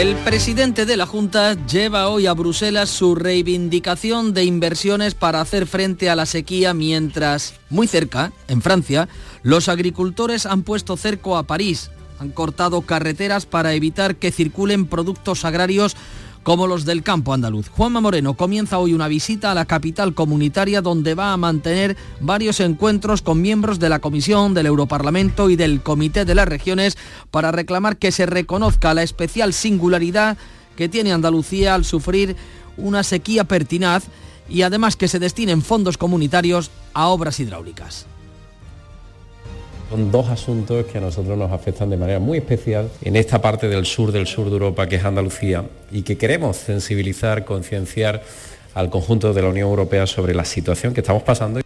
[0.00, 5.66] El presidente de la Junta lleva hoy a Bruselas su reivindicación de inversiones para hacer
[5.66, 9.10] frente a la sequía mientras, muy cerca, en Francia,
[9.42, 15.44] los agricultores han puesto cerco a París, han cortado carreteras para evitar que circulen productos
[15.44, 15.98] agrarios
[16.42, 17.68] como los del campo andaluz.
[17.68, 22.60] Juanma Moreno comienza hoy una visita a la capital comunitaria donde va a mantener varios
[22.60, 26.96] encuentros con miembros de la Comisión, del Europarlamento y del Comité de las Regiones
[27.30, 30.38] para reclamar que se reconozca la especial singularidad
[30.76, 32.36] que tiene Andalucía al sufrir
[32.76, 34.04] una sequía pertinaz
[34.48, 38.06] y además que se destinen fondos comunitarios a obras hidráulicas.
[39.90, 43.68] Son dos asuntos que a nosotros nos afectan de manera muy especial en esta parte
[43.68, 48.22] del sur del sur de Europa que es Andalucía y que queremos sensibilizar, concienciar
[48.74, 51.60] al conjunto de la Unión Europea sobre la situación que estamos pasando.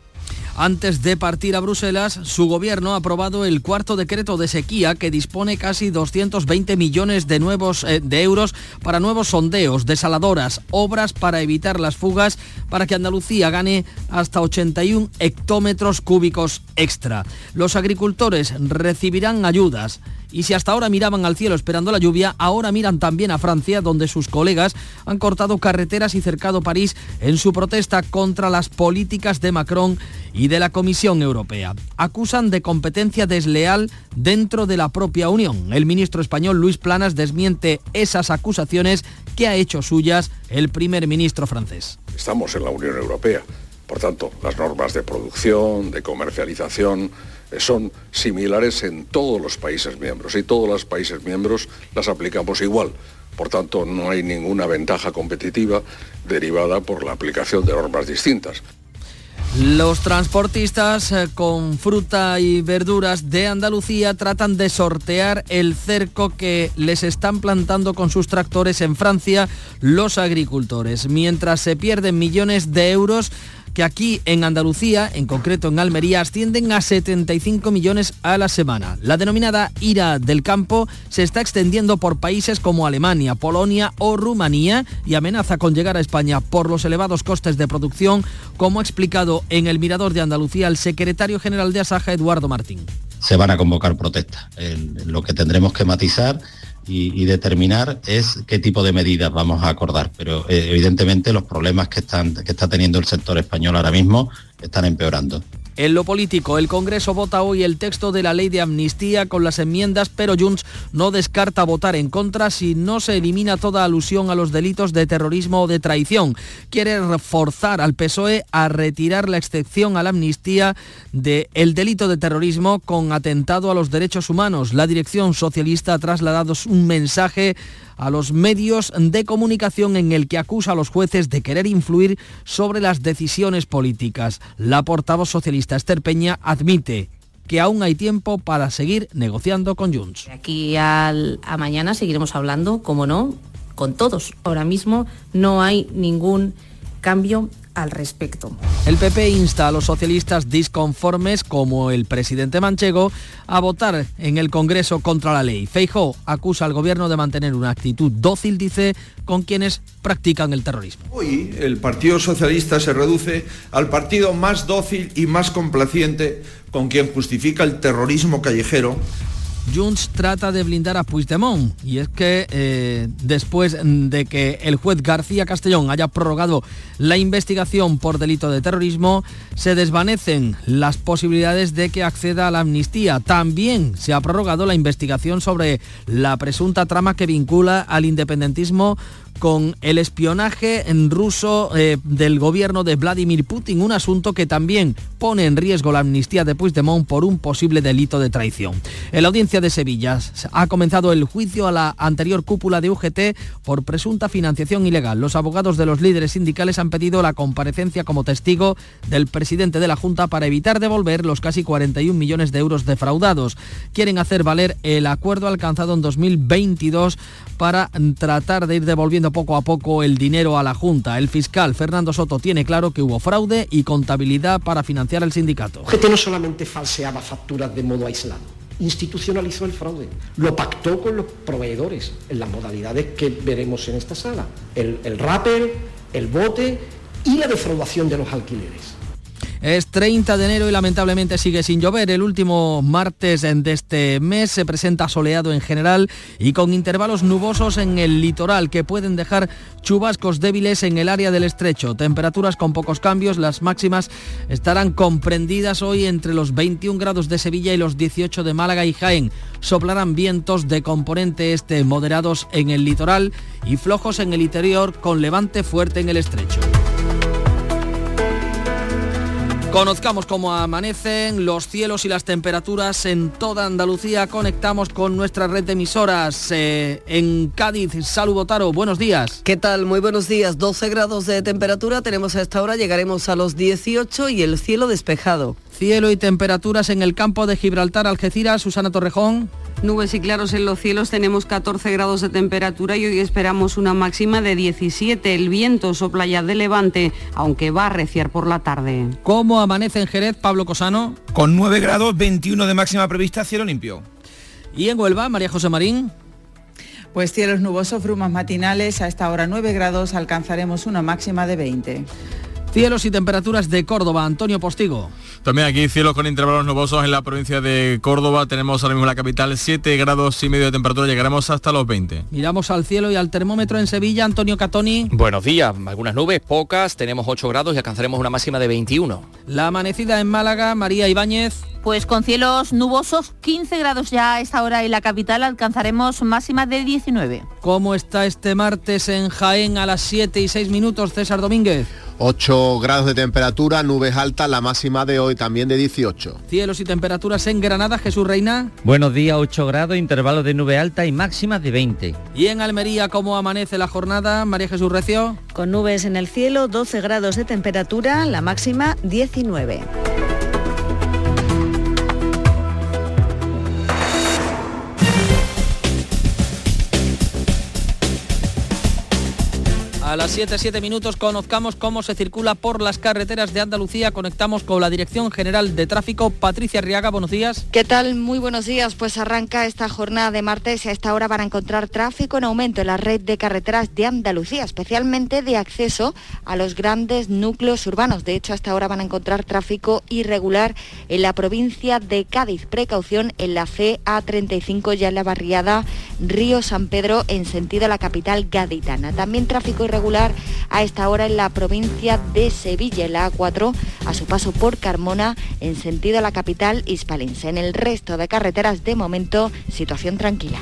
[0.56, 5.10] Antes de partir a Bruselas, su gobierno ha aprobado el cuarto decreto de sequía que
[5.10, 11.80] dispone casi 220 millones de, nuevos, eh, euros para nuevos sondeos, desaladoras, obras para evitar
[11.80, 12.38] las fugas,
[12.70, 17.26] para que Andalucía gane hasta 81 hectómetros cúbicos extra.
[17.54, 20.00] Los agricultores recibirán ayudas
[20.34, 23.80] y si hasta ahora miraban al cielo esperando la lluvia, ahora miran también a Francia,
[23.80, 24.74] donde sus colegas
[25.06, 29.96] han cortado carreteras y cercado París en su protesta contra las políticas de Macron
[30.32, 31.74] y de la Comisión Europea.
[31.96, 35.72] Acusan de competencia desleal dentro de la propia Unión.
[35.72, 39.04] El ministro español Luis Planas desmiente esas acusaciones
[39.36, 42.00] que ha hecho suyas el primer ministro francés.
[42.16, 43.42] Estamos en la Unión Europea.
[43.86, 47.10] Por tanto, las normas de producción, de comercialización,
[47.58, 52.92] son similares en todos los países miembros y todos los países miembros las aplicamos igual.
[53.36, 55.82] Por tanto, no hay ninguna ventaja competitiva
[56.26, 58.62] derivada por la aplicación de normas distintas.
[59.60, 66.72] Los transportistas eh, con fruta y verduras de Andalucía tratan de sortear el cerco que
[66.74, 69.48] les están plantando con sus tractores en Francia
[69.80, 73.30] los agricultores, mientras se pierden millones de euros
[73.74, 78.96] que aquí en Andalucía, en concreto en Almería, ascienden a 75 millones a la semana.
[79.02, 84.86] La denominada ira del campo se está extendiendo por países como Alemania, Polonia o Rumanía
[85.04, 88.24] y amenaza con llegar a España por los elevados costes de producción,
[88.56, 92.86] como ha explicado en el Mirador de Andalucía el secretario general de Asaja, Eduardo Martín.
[93.18, 94.48] Se van a convocar protestas.
[95.06, 96.38] lo que tendremos que matizar
[96.86, 100.10] y, determinar es qué tipo de medidas vamos a acordar.
[100.16, 104.30] Pero eh, evidentemente los problemas que, están, que está teniendo el sector español ahora mismo
[104.60, 105.42] están empeorando.
[105.76, 109.42] En lo político, el Congreso vota hoy el texto de la ley de amnistía con
[109.42, 114.30] las enmiendas, pero Junts no descarta votar en contra si no se elimina toda alusión
[114.30, 116.36] a los delitos de terrorismo o de traición.
[116.70, 120.76] Quiere reforzar al PSOE a retirar la excepción a la amnistía
[121.12, 124.74] del el delito de terrorismo con atentado a los derechos humanos.
[124.74, 127.56] La dirección socialista ha trasladado un mensaje
[127.96, 132.18] a los medios de comunicación en el que acusa a los jueces de querer influir
[132.44, 134.40] sobre las decisiones políticas.
[134.56, 137.08] La portavoz socialista Esther Peña admite
[137.46, 140.28] que aún hay tiempo para seguir negociando con Junts.
[140.30, 141.12] aquí a
[141.58, 143.34] mañana seguiremos hablando, como no,
[143.74, 144.32] con todos.
[144.44, 146.54] Ahora mismo no hay ningún
[147.00, 148.56] cambio al respecto.
[148.86, 153.12] El PP insta a los socialistas disconformes, como el presidente Manchego,
[153.46, 155.66] a votar en el Congreso contra la ley.
[155.66, 161.04] Feijó acusa al gobierno de mantener una actitud dócil, dice, con quienes practican el terrorismo.
[161.10, 167.12] Hoy el Partido Socialista se reduce al partido más dócil y más complaciente con quien
[167.12, 168.96] justifica el terrorismo callejero
[169.72, 175.02] Junts trata de blindar a Puigdemont y es que eh, después de que el juez
[175.02, 176.62] García Castellón haya prorrogado
[176.98, 182.60] la investigación por delito de terrorismo, se desvanecen las posibilidades de que acceda a la
[182.60, 183.20] amnistía.
[183.20, 188.96] También se ha prorrogado la investigación sobre la presunta trama que vincula al independentismo
[189.38, 194.96] con el espionaje en ruso eh, del gobierno de Vladimir Putin, un asunto que también
[195.18, 198.74] pone en riesgo la amnistía de Puigdemont por un posible delito de traición.
[199.12, 200.18] En la audiencia de Sevilla
[200.52, 205.20] ha comenzado el juicio a la anterior cúpula de UGT por presunta financiación ilegal.
[205.20, 208.76] Los abogados de los líderes sindicales han pedido la comparecencia como testigo
[209.08, 213.56] del presidente de la Junta para evitar devolver los casi 41 millones de euros defraudados.
[213.92, 217.18] Quieren hacer valer el acuerdo alcanzado en 2022
[217.56, 221.18] para tratar de ir devolviendo poco a poco el dinero a la Junta.
[221.18, 225.84] El fiscal Fernando Soto tiene claro que hubo fraude y contabilidad para financiar el sindicato.
[225.84, 228.40] GT no solamente falseaba facturas de modo aislado,
[228.80, 234.14] institucionalizó el fraude, lo pactó con los proveedores en las modalidades que veremos en esta
[234.14, 235.72] sala, el, el rappel,
[236.12, 236.78] el bote
[237.24, 238.93] y la defraudación de los alquileres.
[239.62, 242.10] Es 30 de enero y lamentablemente sigue sin llover.
[242.10, 247.78] El último martes de este mes se presenta soleado en general y con intervalos nubosos
[247.78, 249.48] en el litoral que pueden dejar
[249.82, 251.94] chubascos débiles en el área del estrecho.
[251.94, 254.10] Temperaturas con pocos cambios, las máximas
[254.48, 258.92] estarán comprendidas hoy entre los 21 grados de Sevilla y los 18 de Málaga y
[258.92, 259.30] Jaén.
[259.60, 263.32] Soplarán vientos de componente este moderados en el litoral
[263.66, 266.60] y flojos en el interior con levante fuerte en el estrecho.
[269.74, 274.28] Conozcamos cómo amanecen los cielos y las temperaturas en toda Andalucía.
[274.28, 277.90] Conectamos con nuestra red de emisoras eh, en Cádiz.
[278.06, 279.40] Salud Botaro, buenos días.
[279.42, 279.84] ¿Qué tal?
[279.84, 280.58] Muy buenos días.
[280.58, 284.86] 12 grados de temperatura tenemos a esta hora, llegaremos a los 18 y el cielo
[284.86, 285.56] despejado.
[285.76, 289.50] Cielo y temperaturas en el campo de Gibraltar, Algeciras, Susana Torrejón.
[289.84, 293.92] Nubes y claros en los cielos, tenemos 14 grados de temperatura y hoy esperamos una
[293.92, 295.34] máxima de 17.
[295.34, 299.10] El viento sopla ya de levante, aunque va a arreciar por la tarde.
[299.22, 301.14] ¿Cómo amanece en Jerez, Pablo Cosano?
[301.34, 304.02] Con 9 grados, 21 de máxima prevista, cielo limpio.
[304.74, 306.10] ¿Y en Huelva, María José Marín?
[307.12, 312.04] Pues cielos nubosos, brumas matinales, a esta hora 9 grados, alcanzaremos una máxima de 20.
[312.74, 315.08] Cielos y temperaturas de Córdoba, Antonio Postigo.
[315.44, 318.46] También aquí cielos con intervalos nubosos en la provincia de Córdoba.
[318.46, 321.86] Tenemos ahora mismo en la capital 7 grados y medio de temperatura, llegaremos hasta los
[321.86, 322.24] 20.
[322.32, 325.08] Miramos al cielo y al termómetro en Sevilla, Antonio Catoni.
[325.12, 329.22] Buenos días, algunas nubes, pocas, tenemos 8 grados y alcanzaremos una máxima de 21.
[329.46, 331.62] La amanecida en Málaga, María Ibáñez.
[331.84, 336.66] Pues con cielos nubosos, 15 grados ya a esta hora en la capital, alcanzaremos máxima
[336.66, 337.44] de 19.
[337.60, 341.86] ¿Cómo está este martes en Jaén a las 7 y 6 minutos, César Domínguez?
[342.18, 346.40] 8 grados de temperatura, nubes altas, la máxima de hoy también de 18.
[346.48, 348.70] Cielos y temperaturas en Granada, Jesús Reina.
[348.84, 352.14] Buenos días, 8 grados, intervalos de nube alta y máximas de 20.
[352.34, 355.36] Y en Almería, ¿cómo amanece la jornada, María Jesús Recio?
[355.52, 360.13] Con nubes en el cielo, 12 grados de temperatura, la máxima 19.
[370.14, 374.12] A las 7, 7 minutos conozcamos cómo se circula por las carreteras de Andalucía.
[374.12, 376.30] Conectamos con la Dirección General de Tráfico.
[376.30, 377.66] Patricia Riaga, buenos días.
[377.72, 378.14] ¿Qué tal?
[378.14, 378.94] Muy buenos días.
[378.94, 382.44] Pues arranca esta jornada de martes y a esta hora van a encontrar tráfico en
[382.44, 386.14] aumento en la red de carreteras de Andalucía, especialmente de acceso
[386.44, 388.24] a los grandes núcleos urbanos.
[388.24, 390.76] De hecho, hasta ahora van a encontrar tráfico irregular
[391.08, 392.66] en la provincia de Cádiz.
[392.66, 395.84] Precaución en la CA35 ya en la barriada
[396.20, 399.10] Río San Pedro en sentido a la capital gaditana.
[399.10, 400.03] También tráfico irregular
[400.68, 403.74] a esta hora en la provincia de Sevilla, en la A4,
[404.04, 407.48] a su paso por Carmona, en sentido a la capital hispalense.
[407.48, 410.58] En el resto de carreteras, de momento, situación tranquila.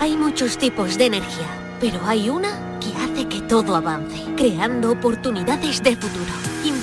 [0.00, 5.82] Hay muchos tipos de energía, pero hay una que hace que todo avance, creando oportunidades
[5.82, 6.32] de futuro,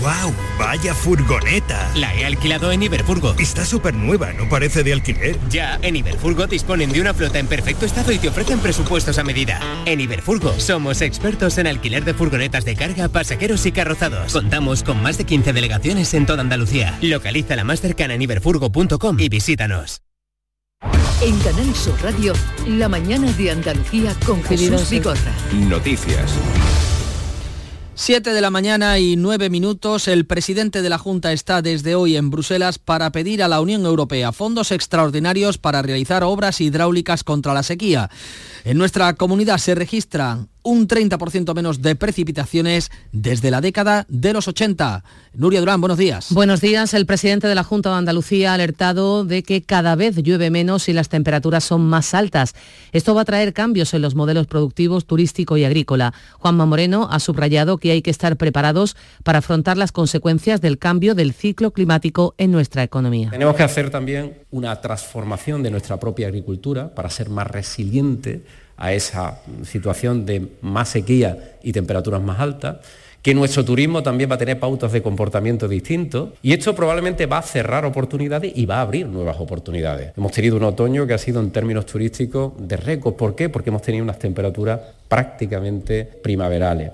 [0.00, 0.34] ¡Wow!
[0.58, 1.90] ¡Vaya furgoneta!
[1.94, 3.34] La he alquilado en Iberfurgo.
[3.38, 5.38] Está súper nueva, ¿no parece de alquiler?
[5.48, 9.24] Ya, en Iberfurgo disponen de una flota en perfecto estado y te ofrecen presupuestos a
[9.24, 9.60] medida.
[9.86, 14.32] En Iberfurgo somos expertos en alquiler de furgonetas de carga, pasajeros y carrozados.
[14.32, 16.98] Contamos con más de 15 delegaciones en toda Andalucía.
[17.00, 20.02] Localiza la más cercana en iberfurgo.com y visítanos.
[21.22, 22.32] En Canal Sur Radio,
[22.66, 25.32] la mañana de Andalucía con Jesús Bigorra.
[25.52, 26.32] Noticias.
[27.94, 32.16] 7 de la mañana y 9 minutos, el presidente de la Junta está desde hoy
[32.16, 37.54] en Bruselas para pedir a la Unión Europea fondos extraordinarios para realizar obras hidráulicas contra
[37.54, 38.10] la sequía.
[38.64, 44.48] En nuestra comunidad se registran un 30% menos de precipitaciones desde la década de los
[44.48, 45.04] 80.
[45.34, 46.32] Nuria Durán, buenos días.
[46.32, 46.92] Buenos días.
[46.92, 50.88] El presidente de la Junta de Andalucía ha alertado de que cada vez llueve menos
[50.88, 52.54] y las temperaturas son más altas.
[52.92, 56.12] Esto va a traer cambios en los modelos productivos, turístico y agrícola.
[56.38, 61.14] Juanma Moreno ha subrayado que hay que estar preparados para afrontar las consecuencias del cambio
[61.14, 63.30] del ciclo climático en nuestra economía.
[63.30, 68.42] Tenemos que hacer también una transformación de nuestra propia agricultura para ser más resiliente
[68.80, 72.78] a esa situación de más sequía y temperaturas más altas
[73.22, 77.38] que nuestro turismo también va a tener pautas de comportamiento distintos y esto probablemente va
[77.38, 80.12] a cerrar oportunidades y va a abrir nuevas oportunidades.
[80.16, 83.14] Hemos tenido un otoño que ha sido en términos turísticos de récord.
[83.14, 83.50] ¿Por qué?
[83.50, 86.92] Porque hemos tenido unas temperaturas prácticamente primaverales.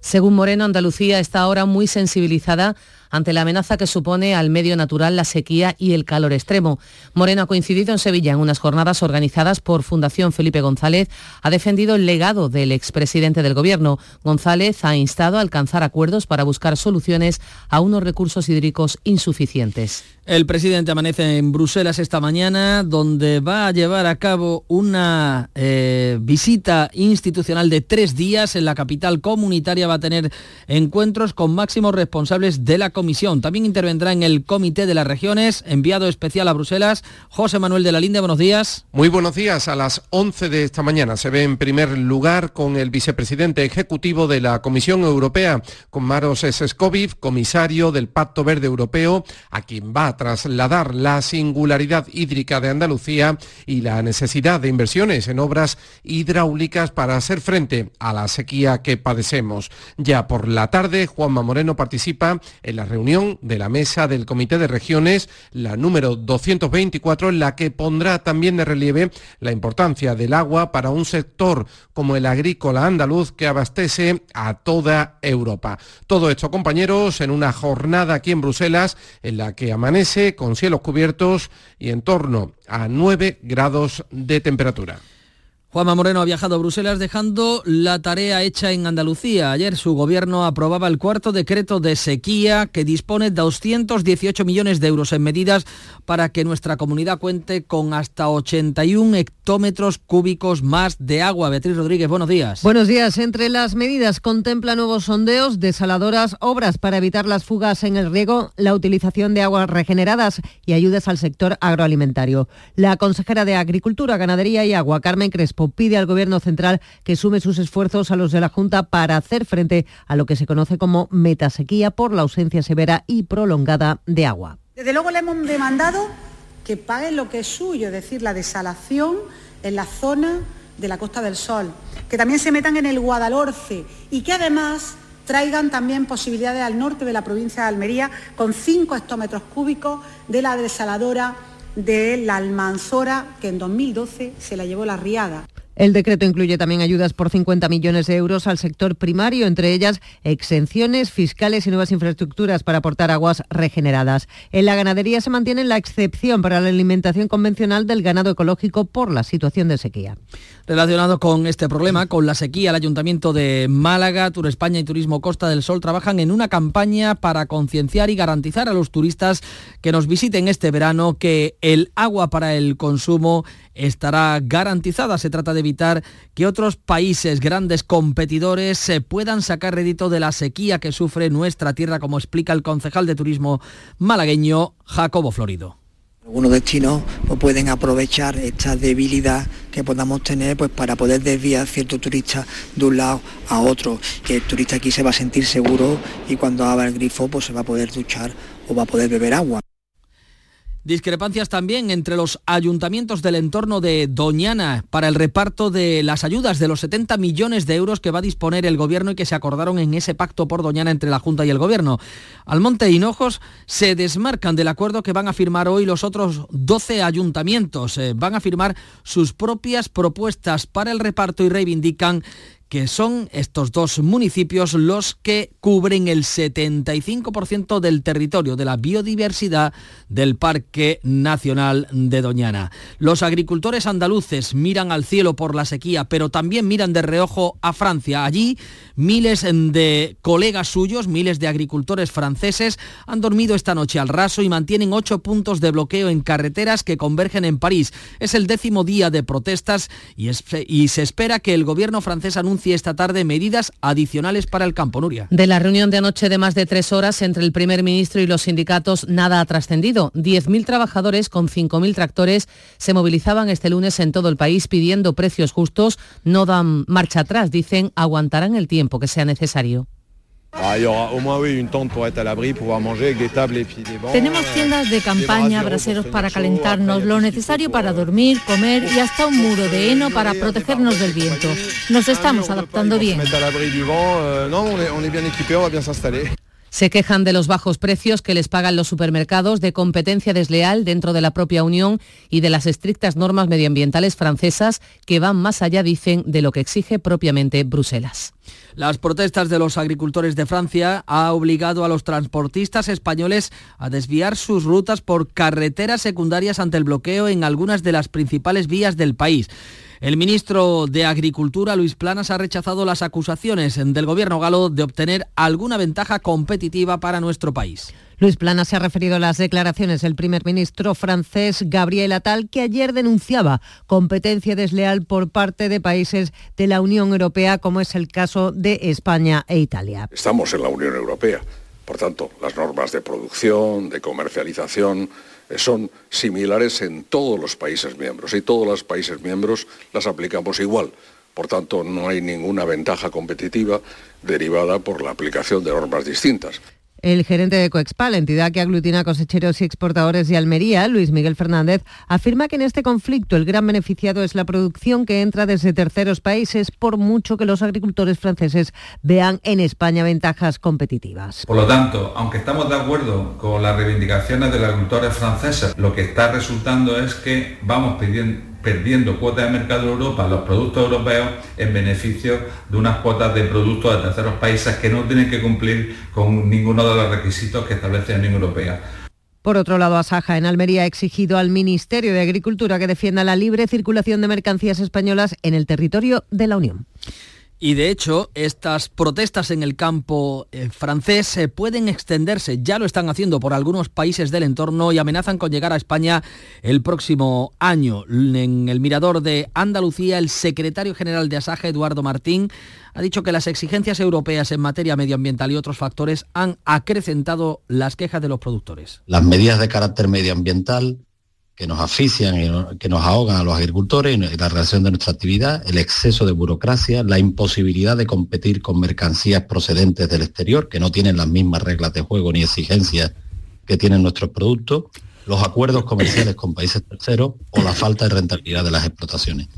[0.00, 2.74] Según Moreno, Andalucía está ahora muy sensibilizada
[3.10, 6.78] ante la amenaza que supone al medio natural la sequía y el calor extremo.
[7.14, 11.08] Moreno ha coincidido en Sevilla en unas jornadas organizadas por Fundación Felipe González.
[11.42, 13.98] Ha defendido el legado del expresidente del Gobierno.
[14.22, 20.04] González ha instado a alcanzar acuerdos para buscar soluciones a unos recursos hídricos insuficientes.
[20.28, 26.18] El presidente amanece en Bruselas esta mañana, donde va a llevar a cabo una eh,
[26.20, 29.86] visita institucional de tres días en la capital comunitaria.
[29.86, 30.30] Va a tener
[30.66, 33.40] encuentros con máximos responsables de la comisión.
[33.40, 37.92] También intervendrá en el Comité de las Regiones, enviado especial a Bruselas, José Manuel de
[37.92, 38.18] la Linde.
[38.18, 38.86] Buenos días.
[38.90, 39.68] Muy buenos días.
[39.68, 44.26] A las 11 de esta mañana se ve en primer lugar con el vicepresidente ejecutivo
[44.26, 50.08] de la Comisión Europea, con Maros Sescovic, comisario del Pacto Verde Europeo, a quien va
[50.08, 56.90] a trasladar la singularidad hídrica de Andalucía y la necesidad de inversiones en obras hidráulicas
[56.90, 59.70] para hacer frente a la sequía que padecemos.
[59.98, 64.58] Ya por la tarde, Juanma Moreno participa en la reunión de la mesa del Comité
[64.58, 70.32] de Regiones, la número 224, en la que pondrá también de relieve la importancia del
[70.32, 75.78] agua para un sector como el agrícola andaluz que abastece a toda Europa.
[76.06, 80.80] Todo esto, compañeros, en una jornada aquí en Bruselas en la que amanece con cielos
[80.80, 84.98] cubiertos y en torno a 9 grados de temperatura.
[85.70, 89.52] Juanma Moreno ha viajado a Bruselas dejando la tarea hecha en Andalucía.
[89.52, 94.88] Ayer su gobierno aprobaba el cuarto decreto de sequía que dispone de 218 millones de
[94.88, 95.66] euros en medidas
[96.06, 101.50] para que nuestra comunidad cuente con hasta 81 hectómetros cúbicos más de agua.
[101.50, 102.62] Beatriz Rodríguez, buenos días.
[102.62, 103.18] Buenos días.
[103.18, 108.52] Entre las medidas contempla nuevos sondeos, desaladoras, obras para evitar las fugas en el riego,
[108.56, 112.48] la utilización de aguas regeneradas y ayudas al sector agroalimentario.
[112.74, 117.40] La consejera de Agricultura, Ganadería y Agua, Carmen Crespo, pide al Gobierno central que sume
[117.40, 120.78] sus esfuerzos a los de la Junta para hacer frente a lo que se conoce
[120.78, 124.58] como metasequía por la ausencia severa y prolongada de agua.
[124.76, 126.06] Desde luego le hemos demandado
[126.64, 129.16] que paguen lo que es suyo, es decir, la desalación
[129.64, 130.38] en la zona
[130.76, 131.72] de la Costa del Sol,
[132.08, 137.04] que también se metan en el Guadalhorce y que además traigan también posibilidades al norte
[137.04, 141.34] de la provincia de Almería con 5 hectómetros cúbicos de la desaladora
[141.84, 145.46] de la Almanzora, que en 2012 se la llevó la riada.
[145.76, 150.00] El decreto incluye también ayudas por 50 millones de euros al sector primario, entre ellas
[150.24, 154.26] exenciones fiscales y nuevas infraestructuras para aportar aguas regeneradas.
[154.50, 159.12] En la ganadería se mantiene la excepción para la alimentación convencional del ganado ecológico por
[159.12, 160.18] la situación de sequía.
[160.68, 165.22] Relacionado con este problema, con la sequía, el Ayuntamiento de Málaga, Tour España y Turismo
[165.22, 169.40] Costa del Sol trabajan en una campaña para concienciar y garantizar a los turistas
[169.80, 175.16] que nos visiten este verano que el agua para el consumo estará garantizada.
[175.16, 180.32] Se trata de evitar que otros países, grandes competidores, se puedan sacar rédito de la
[180.32, 183.62] sequía que sufre nuestra tierra, como explica el concejal de turismo
[183.96, 185.78] malagueño Jacobo Florido.
[186.28, 192.02] Algunos destinos pues, pueden aprovechar esta debilidad que podamos tener pues, para poder desviar ciertos
[192.02, 195.98] turistas de un lado a otro, que el turista aquí se va a sentir seguro
[196.28, 198.30] y cuando abra el grifo pues, se va a poder duchar
[198.68, 199.62] o va a poder beber agua.
[200.84, 206.58] Discrepancias también entre los ayuntamientos del entorno de Doñana para el reparto de las ayudas
[206.58, 209.34] de los 70 millones de euros que va a disponer el gobierno y que se
[209.34, 211.98] acordaron en ese pacto por Doñana entre la Junta y el gobierno.
[212.46, 217.02] Almonte e Hinojos se desmarcan del acuerdo que van a firmar hoy los otros 12
[217.02, 217.98] ayuntamientos.
[217.98, 222.22] Eh, van a firmar sus propias propuestas para el reparto y reivindican
[222.68, 229.72] que son estos dos municipios los que cubren el 75% del territorio de la biodiversidad
[230.08, 232.70] del Parque Nacional de Doñana.
[232.98, 237.72] Los agricultores andaluces miran al cielo por la sequía, pero también miran de reojo a
[237.72, 238.24] Francia.
[238.24, 238.58] Allí
[238.96, 244.48] miles de colegas suyos, miles de agricultores franceses, han dormido esta noche al raso y
[244.48, 247.92] mantienen ocho puntos de bloqueo en carreteras que convergen en París.
[248.18, 250.32] Es el décimo día de protestas y,
[250.88, 254.98] se espera que el gobierno francés anuncie esta tarde medidas adicionales para el campo.
[255.30, 258.26] De la reunión de anoche de más de tres horas entre el primer ministro y
[258.26, 260.10] los sindicatos, nada ha trascendido.
[260.14, 262.48] 10.000 trabajadores con 5.000 tractores
[262.78, 265.98] se movilizaban este lunes en todo el país pidiendo precios justos.
[266.24, 269.86] No dan marcha atrás, dicen, aguantarán el tiempo que sea necesario.
[274.12, 279.36] Tenemos tiendas de campaña, braseros para calentarnos, lo necesario para dormir, comer y hasta un
[279.36, 281.48] muro de heno para protegernos del viento.
[281.90, 283.20] Nos estamos adaptando bien.
[286.70, 291.12] Se quejan de los bajos precios que les pagan los supermercados, de competencia desleal dentro
[291.12, 295.82] de la propia Unión y de las estrictas normas medioambientales francesas que van más allá,
[295.82, 298.34] dicen, de lo que exige propiamente Bruselas.
[298.74, 304.36] Las protestas de los agricultores de Francia ha obligado a los transportistas españoles a desviar
[304.36, 309.14] sus rutas por carreteras secundarias ante el bloqueo en algunas de las principales vías del
[309.14, 309.48] país.
[310.00, 315.26] El ministro de Agricultura, Luis Planas, ha rechazado las acusaciones del gobierno galo de obtener
[315.34, 317.92] alguna ventaja competitiva para nuestro país.
[318.18, 322.60] Luis Plana se ha referido a las declaraciones del primer ministro francés Gabriel Attal, que
[322.60, 328.06] ayer denunciaba competencia desleal por parte de países de la Unión Europea, como es el
[328.06, 330.08] caso de España e Italia.
[330.12, 331.40] Estamos en la Unión Europea,
[331.84, 335.10] por tanto, las normas de producción, de comercialización,
[335.56, 340.92] son similares en todos los países miembros y todos los países miembros las aplicamos igual.
[341.34, 343.80] Por tanto, no hay ninguna ventaja competitiva
[344.22, 346.60] derivada por la aplicación de normas distintas.
[347.00, 351.84] El gerente de Coexpal, entidad que aglutina cosecheros y exportadores de Almería, Luis Miguel Fernández,
[352.08, 356.20] afirma que en este conflicto el gran beneficiado es la producción que entra desde terceros
[356.20, 361.46] países, por mucho que los agricultores franceses vean en España ventajas competitivas.
[361.46, 365.94] Por lo tanto, aunque estamos de acuerdo con las reivindicaciones de los agricultores franceses, lo
[365.94, 370.84] que está resultando es que vamos pidiendo perdiendo cuotas de mercado de Europa los productos
[370.84, 375.40] europeos en beneficio de unas cuotas de productos de terceros países que no tienen que
[375.40, 378.80] cumplir con ninguno de los requisitos que establece la Unión Europea.
[379.40, 383.36] Por otro lado, Asaja en Almería ha exigido al Ministerio de Agricultura que defienda la
[383.36, 386.86] libre circulación de mercancías españolas en el territorio de la Unión.
[387.60, 392.84] Y de hecho, estas protestas en el campo eh, francés eh, pueden extenderse, ya lo
[392.84, 396.22] están haciendo por algunos países del entorno y amenazan con llegar a España
[396.62, 398.04] el próximo año.
[398.08, 402.48] En el mirador de Andalucía, el secretario general de Asaja, Eduardo Martín,
[402.94, 407.96] ha dicho que las exigencias europeas en materia medioambiental y otros factores han acrecentado las
[407.96, 409.02] quejas de los productores.
[409.06, 410.98] Las medidas de carácter medioambiental
[411.58, 415.68] que nos asfixian y que nos ahogan a los agricultores la relación de nuestra actividad,
[415.68, 420.92] el exceso de burocracia, la imposibilidad de competir con mercancías procedentes del exterior, que no
[420.92, 423.10] tienen las mismas reglas de juego ni exigencias
[423.66, 424.84] que tienen nuestros productos,
[425.26, 429.48] los acuerdos comerciales con países terceros o la falta de rentabilidad de las explotaciones.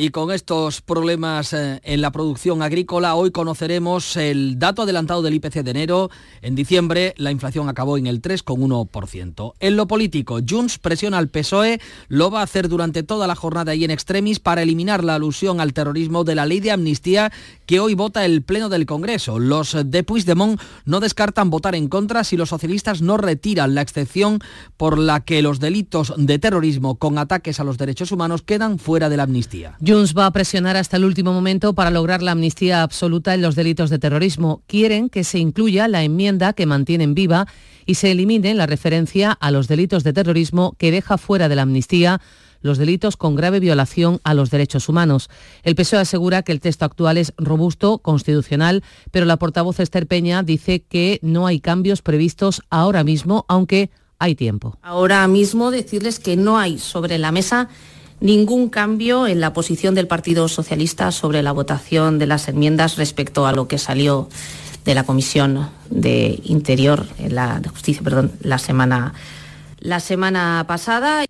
[0.00, 5.34] Y con estos problemas eh, en la producción agrícola, hoy conoceremos el dato adelantado del
[5.34, 6.08] IPC de enero.
[6.40, 9.54] En diciembre la inflación acabó en el 3,1%.
[9.58, 13.74] En lo político, Junts presiona al PSOE, lo va a hacer durante toda la jornada
[13.74, 17.32] y en extremis para eliminar la alusión al terrorismo de la ley de amnistía
[17.66, 19.40] que hoy vota el Pleno del Congreso.
[19.40, 24.38] Los de Puigdemont no descartan votar en contra si los socialistas no retiran la excepción
[24.76, 29.08] por la que los delitos de terrorismo con ataques a los derechos humanos quedan fuera
[29.08, 29.76] de la amnistía.
[29.88, 33.54] Junts va a presionar hasta el último momento para lograr la amnistía absoluta en los
[33.54, 34.62] delitos de terrorismo.
[34.66, 37.46] Quieren que se incluya la enmienda que mantienen viva
[37.86, 41.62] y se elimine la referencia a los delitos de terrorismo que deja fuera de la
[41.62, 42.20] amnistía
[42.60, 45.30] los delitos con grave violación a los derechos humanos.
[45.62, 50.42] El PSOE asegura que el texto actual es robusto, constitucional, pero la portavoz Esther Peña
[50.42, 54.76] dice que no hay cambios previstos ahora mismo, aunque hay tiempo.
[54.82, 57.68] Ahora mismo decirles que no hay sobre la mesa
[58.20, 63.46] ningún cambio en la posición del Partido Socialista sobre la votación de las enmiendas respecto
[63.46, 64.28] a lo que salió
[64.84, 69.14] de la Comisión de Interior, la, de Justicia, perdón, la semana,
[69.78, 71.24] la semana pasada.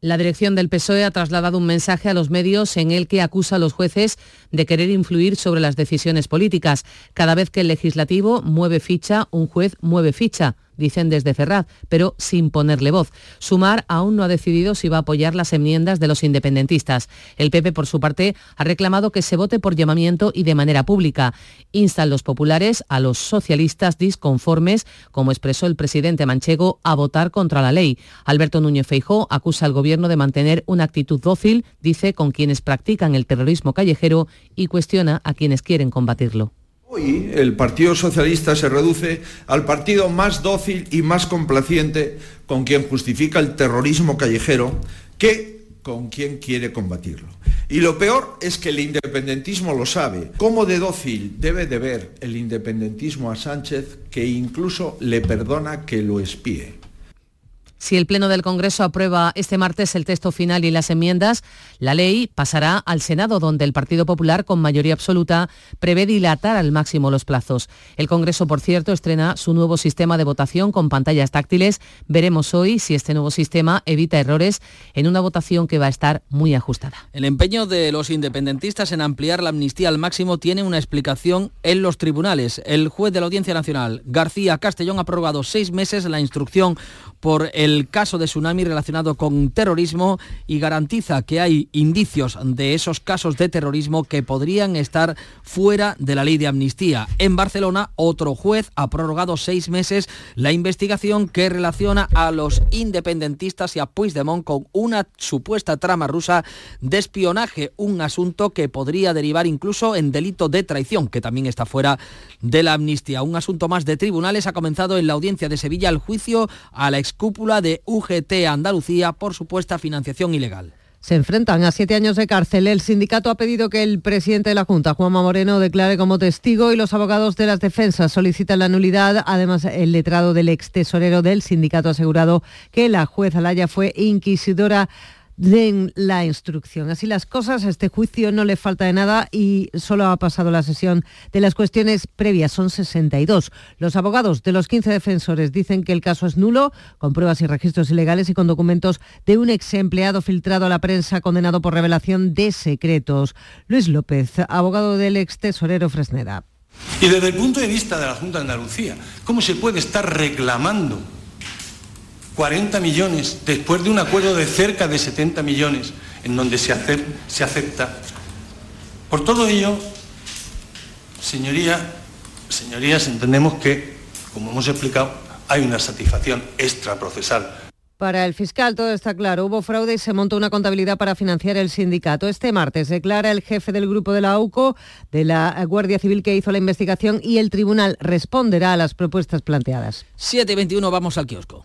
[0.00, 3.56] La dirección del PSOE ha trasladado un mensaje a los medios en el que acusa
[3.56, 4.18] a los jueces
[4.52, 6.84] de querer influir sobre las decisiones políticas.
[7.14, 12.14] Cada vez que el legislativo mueve ficha, un juez mueve ficha dicen desde Ferraz, pero
[12.18, 13.10] sin ponerle voz.
[13.38, 17.08] Sumar aún no ha decidido si va a apoyar las enmiendas de los independentistas.
[17.36, 20.84] El PP, por su parte, ha reclamado que se vote por llamamiento y de manera
[20.84, 21.34] pública.
[21.72, 27.62] Instan los populares a los socialistas disconformes, como expresó el presidente manchego, a votar contra
[27.62, 27.98] la ley.
[28.24, 33.14] Alberto Núñez Feijó acusa al gobierno de mantener una actitud dócil, dice, con quienes practican
[33.14, 36.52] el terrorismo callejero y cuestiona a quienes quieren combatirlo.
[36.94, 42.86] Hoy el Partido Socialista se reduce al partido más dócil y más complaciente con quien
[42.86, 44.80] justifica el terrorismo callejero
[45.18, 47.26] que con quien quiere combatirlo.
[47.68, 50.30] Y lo peor es que el independentismo lo sabe.
[50.36, 56.00] ¿Cómo de dócil debe de ver el independentismo a Sánchez que incluso le perdona que
[56.00, 56.83] lo espíe?
[57.84, 61.44] Si el Pleno del Congreso aprueba este martes el texto final y las enmiendas,
[61.78, 66.72] la ley pasará al Senado, donde el Partido Popular, con mayoría absoluta, prevé dilatar al
[66.72, 67.68] máximo los plazos.
[67.98, 71.82] El Congreso, por cierto, estrena su nuevo sistema de votación con pantallas táctiles.
[72.08, 74.62] Veremos hoy si este nuevo sistema evita errores
[74.94, 77.10] en una votación que va a estar muy ajustada.
[77.12, 81.82] El empeño de los independentistas en ampliar la amnistía al máximo tiene una explicación en
[81.82, 82.62] los tribunales.
[82.64, 86.78] El juez de la Audiencia Nacional, García Castellón, ha prorrogado seis meses la instrucción
[87.20, 93.00] por el caso de tsunami relacionado con terrorismo y garantiza que hay indicios de esos
[93.00, 97.08] casos de terrorismo que podrían estar fuera de la ley de amnistía.
[97.18, 103.76] En Barcelona, otro juez ha prorrogado seis meses la investigación que relaciona a los independentistas
[103.76, 106.44] y a Puigdemont con una supuesta trama rusa
[106.80, 111.66] de espionaje, un asunto que podría derivar incluso en delito de traición, que también está
[111.66, 111.98] fuera
[112.40, 113.22] de la amnistía.
[113.22, 116.90] Un asunto más de tribunales ha comenzado en la audiencia de Sevilla el juicio a
[116.90, 120.74] la excúpula de UGT Andalucía por supuesta financiación ilegal.
[121.00, 122.66] Se enfrentan a siete años de cárcel.
[122.66, 126.72] El sindicato ha pedido que el presidente de la Junta, Juanma Moreno, declare como testigo
[126.72, 129.22] y los abogados de las defensas solicitan la nulidad.
[129.26, 133.92] Además, el letrado del ex tesorero del sindicato ha asegurado que la jueza Laya fue
[133.96, 134.88] inquisidora
[135.36, 136.90] den la instrucción.
[136.90, 140.50] Así las cosas, a este juicio no le falta de nada y solo ha pasado
[140.50, 143.50] la sesión de las cuestiones previas, son 62.
[143.78, 147.46] Los abogados de los 15 defensores dicen que el caso es nulo, con pruebas y
[147.46, 151.74] registros ilegales y con documentos de un ex empleado filtrado a la prensa condenado por
[151.74, 153.34] revelación de secretos.
[153.66, 156.44] Luis López, abogado del ex tesorero Fresneda.
[157.00, 160.18] Y desde el punto de vista de la Junta de Andalucía, ¿cómo se puede estar
[160.18, 160.98] reclamando
[162.34, 165.92] 40 millones después de un acuerdo de cerca de 70 millones
[166.24, 167.98] en donde se, acepta.
[169.08, 169.76] Por todo ello,
[171.20, 171.94] señoría,
[172.48, 173.96] señorías, entendemos que,
[174.32, 175.12] como hemos explicado,
[175.48, 177.60] hay una satisfacción extraprocesal.
[177.98, 179.46] Para el fiscal todo está claro.
[179.46, 182.26] Hubo fraude y se montó una contabilidad para financiar el sindicato.
[182.26, 184.76] Este martes declara el jefe del grupo de la AUCO,
[185.12, 189.42] de la Guardia Civil que hizo la investigación y el tribunal responderá a las propuestas
[189.42, 190.06] planteadas.
[190.16, 191.64] 7 y 21 vamos al kiosco.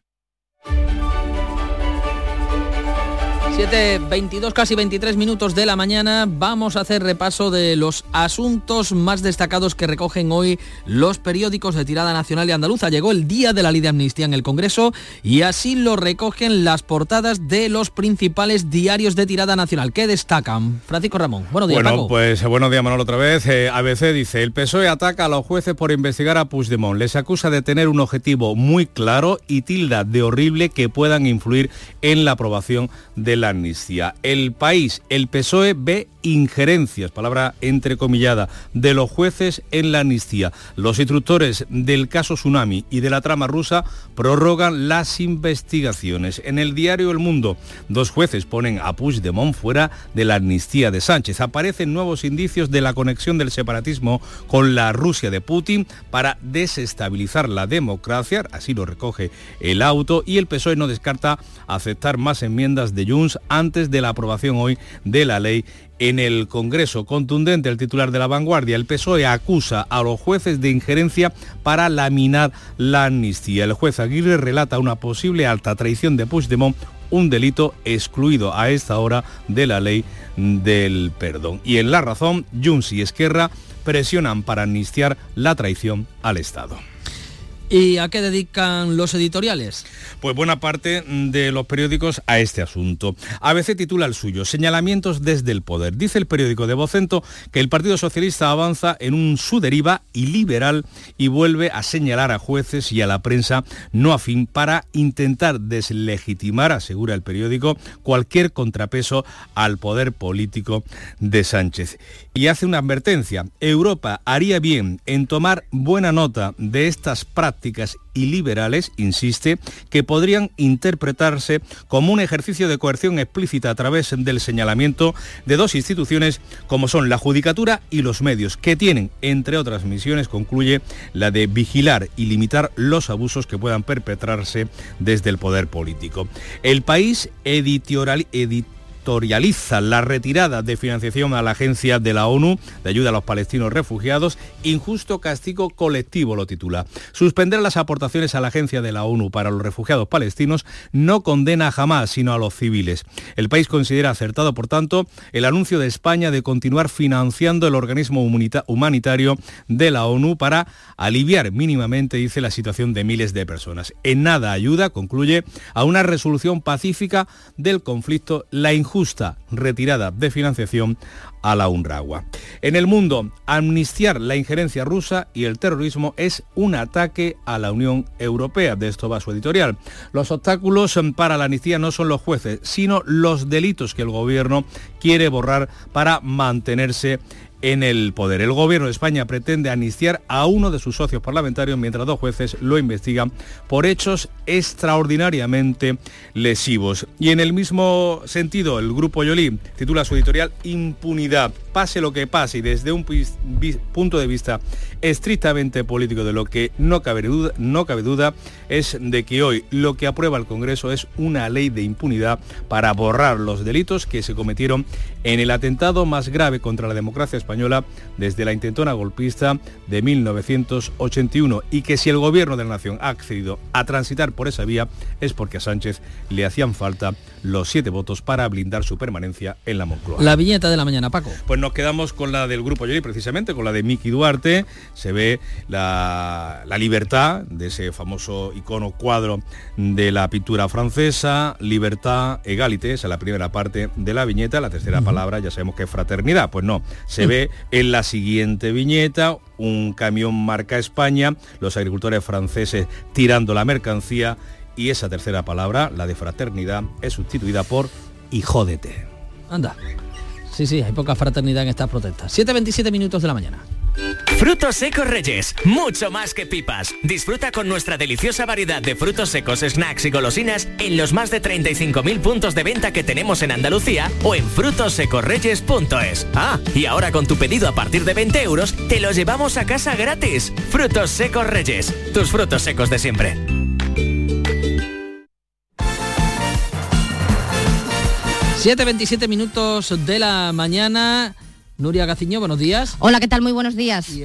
[3.61, 6.25] 7, 22, casi 23 minutos de la mañana.
[6.27, 11.85] Vamos a hacer repaso de los asuntos más destacados que recogen hoy los periódicos de
[11.85, 12.89] tirada nacional y andaluza.
[12.89, 16.65] Llegó el día de la ley de amnistía en el Congreso y así lo recogen
[16.65, 19.93] las portadas de los principales diarios de tirada nacional.
[19.93, 20.81] ¿Qué destacan?
[20.87, 21.45] Francisco Ramón.
[21.51, 23.45] Buenos días, bueno, Pues buenos días, Manuel, otra vez.
[23.45, 26.97] Eh, ABC dice, el PSOE ataca a los jueces por investigar a Puigdemont.
[26.97, 31.69] Les acusa de tener un objetivo muy claro y tilda de horrible que puedan influir
[32.01, 33.50] en la aprobación de la
[34.23, 40.51] El país, el PSOE ve injerencias, palabra entrecomillada, de los jueces en la amnistía.
[40.75, 43.83] Los instructores del caso Tsunami y de la trama rusa
[44.15, 46.41] prorrogan las investigaciones.
[46.45, 47.57] En el diario El Mundo,
[47.89, 51.41] dos jueces ponen a Puigdemont fuera de la amnistía de Sánchez.
[51.41, 57.49] Aparecen nuevos indicios de la conexión del separatismo con la Rusia de Putin para desestabilizar
[57.49, 62.95] la democracia, así lo recoge el auto, y el PSOE no descarta aceptar más enmiendas
[62.95, 65.65] de Junts antes de la aprobación hoy de la ley
[66.01, 67.05] en el Congreso.
[67.05, 68.75] Contundente el titular de la vanguardia.
[68.75, 71.31] El PSOE acusa a los jueces de injerencia
[71.63, 73.63] para laminar la amnistía.
[73.63, 76.75] El juez Aguirre relata una posible alta traición de Puigdemont
[77.11, 80.03] un delito excluido a esta hora de la ley
[80.37, 81.61] del perdón.
[81.63, 83.51] Y en la razón, Junts y Esquerra
[83.83, 86.77] presionan para amnistiar la traición al Estado.
[87.71, 89.85] ¿Y a qué dedican los editoriales?
[90.19, 93.15] Pues buena parte de los periódicos a este asunto.
[93.39, 95.95] ABC titula el suyo, Señalamientos desde el poder.
[95.95, 100.25] Dice el periódico de Vocento que el Partido Socialista avanza en un su deriva y
[100.25, 100.85] liberal
[101.17, 106.73] y vuelve a señalar a jueces y a la prensa no afín para intentar deslegitimar,
[106.73, 109.23] asegura el periódico, cualquier contrapeso
[109.55, 110.83] al poder político
[111.21, 111.99] de Sánchez.
[112.33, 117.60] Y hace una advertencia, Europa haría bien en tomar buena nota de estas prácticas
[118.13, 124.39] y liberales, insiste, que podrían interpretarse como un ejercicio de coerción explícita a través del
[124.39, 125.13] señalamiento
[125.45, 130.27] de dos instituciones como son la Judicatura y los medios, que tienen, entre otras misiones,
[130.27, 130.81] concluye,
[131.13, 134.67] la de vigilar y limitar los abusos que puedan perpetrarse
[134.99, 136.27] desde el poder político.
[136.63, 138.27] El país editorial,
[139.01, 143.23] editorializa la retirada de financiación a la agencia de la ONU de ayuda a los
[143.23, 146.85] palestinos refugiados, injusto castigo colectivo lo titula.
[147.11, 151.71] Suspender las aportaciones a la agencia de la ONU para los refugiados palestinos no condena
[151.71, 153.03] jamás, sino a los civiles.
[153.35, 158.23] El país considera acertado, por tanto, el anuncio de España de continuar financiando el organismo
[158.23, 159.35] humanitario
[159.67, 163.93] de la ONU para aliviar mínimamente, dice, la situación de miles de personas.
[164.03, 170.29] En nada ayuda, concluye, a una resolución pacífica del conflicto la injusticia justa retirada de
[170.31, 170.97] financiación
[171.41, 172.25] a la UNRWA.
[172.61, 177.71] En el mundo, amnistiar la injerencia rusa y el terrorismo es un ataque a la
[177.71, 178.75] Unión Europea.
[178.75, 179.77] De esto va su editorial.
[180.11, 184.65] Los obstáculos para la amnistía no son los jueces, sino los delitos que el gobierno
[184.99, 187.19] quiere borrar para mantenerse
[187.61, 188.41] en el poder.
[188.41, 192.57] El gobierno de España pretende amnistiar a uno de sus socios parlamentarios mientras dos jueces
[192.61, 193.31] lo investigan
[193.67, 195.97] por hechos extraordinariamente
[196.33, 197.07] lesivos.
[197.19, 201.51] Y en el mismo sentido, el grupo Yolí titula su editorial Impunidad.
[201.73, 203.05] Pase lo que pase y desde un
[203.93, 204.59] punto de vista
[205.01, 208.33] estrictamente político de lo que no cabe duda, no cabe duda
[208.69, 212.93] es de que hoy lo que aprueba el Congreso es una ley de impunidad para
[212.93, 214.85] borrar los delitos que se cometieron
[215.23, 217.85] en el atentado más grave contra la democracia española
[218.17, 223.09] desde la intentona golpista de 1981 y que si el gobierno de la nación ha
[223.09, 224.87] accedido a transitar por esa vía
[225.19, 229.77] es porque a Sánchez le hacían falta los siete votos para blindar su permanencia en
[229.77, 230.21] la Moncloa.
[230.21, 231.31] La viñeta de la mañana, Paco.
[231.47, 234.65] Pues nos quedamos con la del Grupo Yoli, precisamente, con la de Miki Duarte.
[234.93, 239.39] Se ve la, libertad de ese famoso icono cuadro
[239.77, 244.71] de la pintura francesa, libertad, egalité, esa es la primera parte de la viñeta, la
[244.71, 246.49] tercera palabra ya sabemos que es fraternidad.
[246.49, 252.87] Pues no, se ve en la siguiente viñeta un camión marca España, los agricultores franceses
[253.13, 254.37] tirando la mercancía
[254.75, 257.89] y esa tercera palabra, la de fraternidad, es sustituida por
[258.31, 259.05] hijódete.
[259.49, 259.75] Anda.
[260.51, 262.37] Sí, sí, hay poca fraternidad en estas protestas.
[262.37, 263.59] 7.27 minutos de la mañana.
[264.37, 266.95] Frutos secos Reyes, mucho más que pipas.
[267.03, 271.41] Disfruta con nuestra deliciosa variedad de frutos secos, snacks y golosinas en los más de
[271.41, 276.27] 35.000 puntos de venta que tenemos en Andalucía o en frutosecorreyes.es.
[276.33, 279.65] Ah, y ahora con tu pedido a partir de 20 euros, te los llevamos a
[279.65, 280.51] casa gratis.
[280.69, 283.70] Frutos secos Reyes, tus frutos secos de siempre.
[288.63, 291.33] 7.27 minutos de la mañana.
[291.79, 292.95] Nuria Gaciño, buenos días.
[292.99, 293.41] Hola, ¿qué tal?
[293.41, 294.07] Muy buenos días.
[294.09, 294.21] ¿Y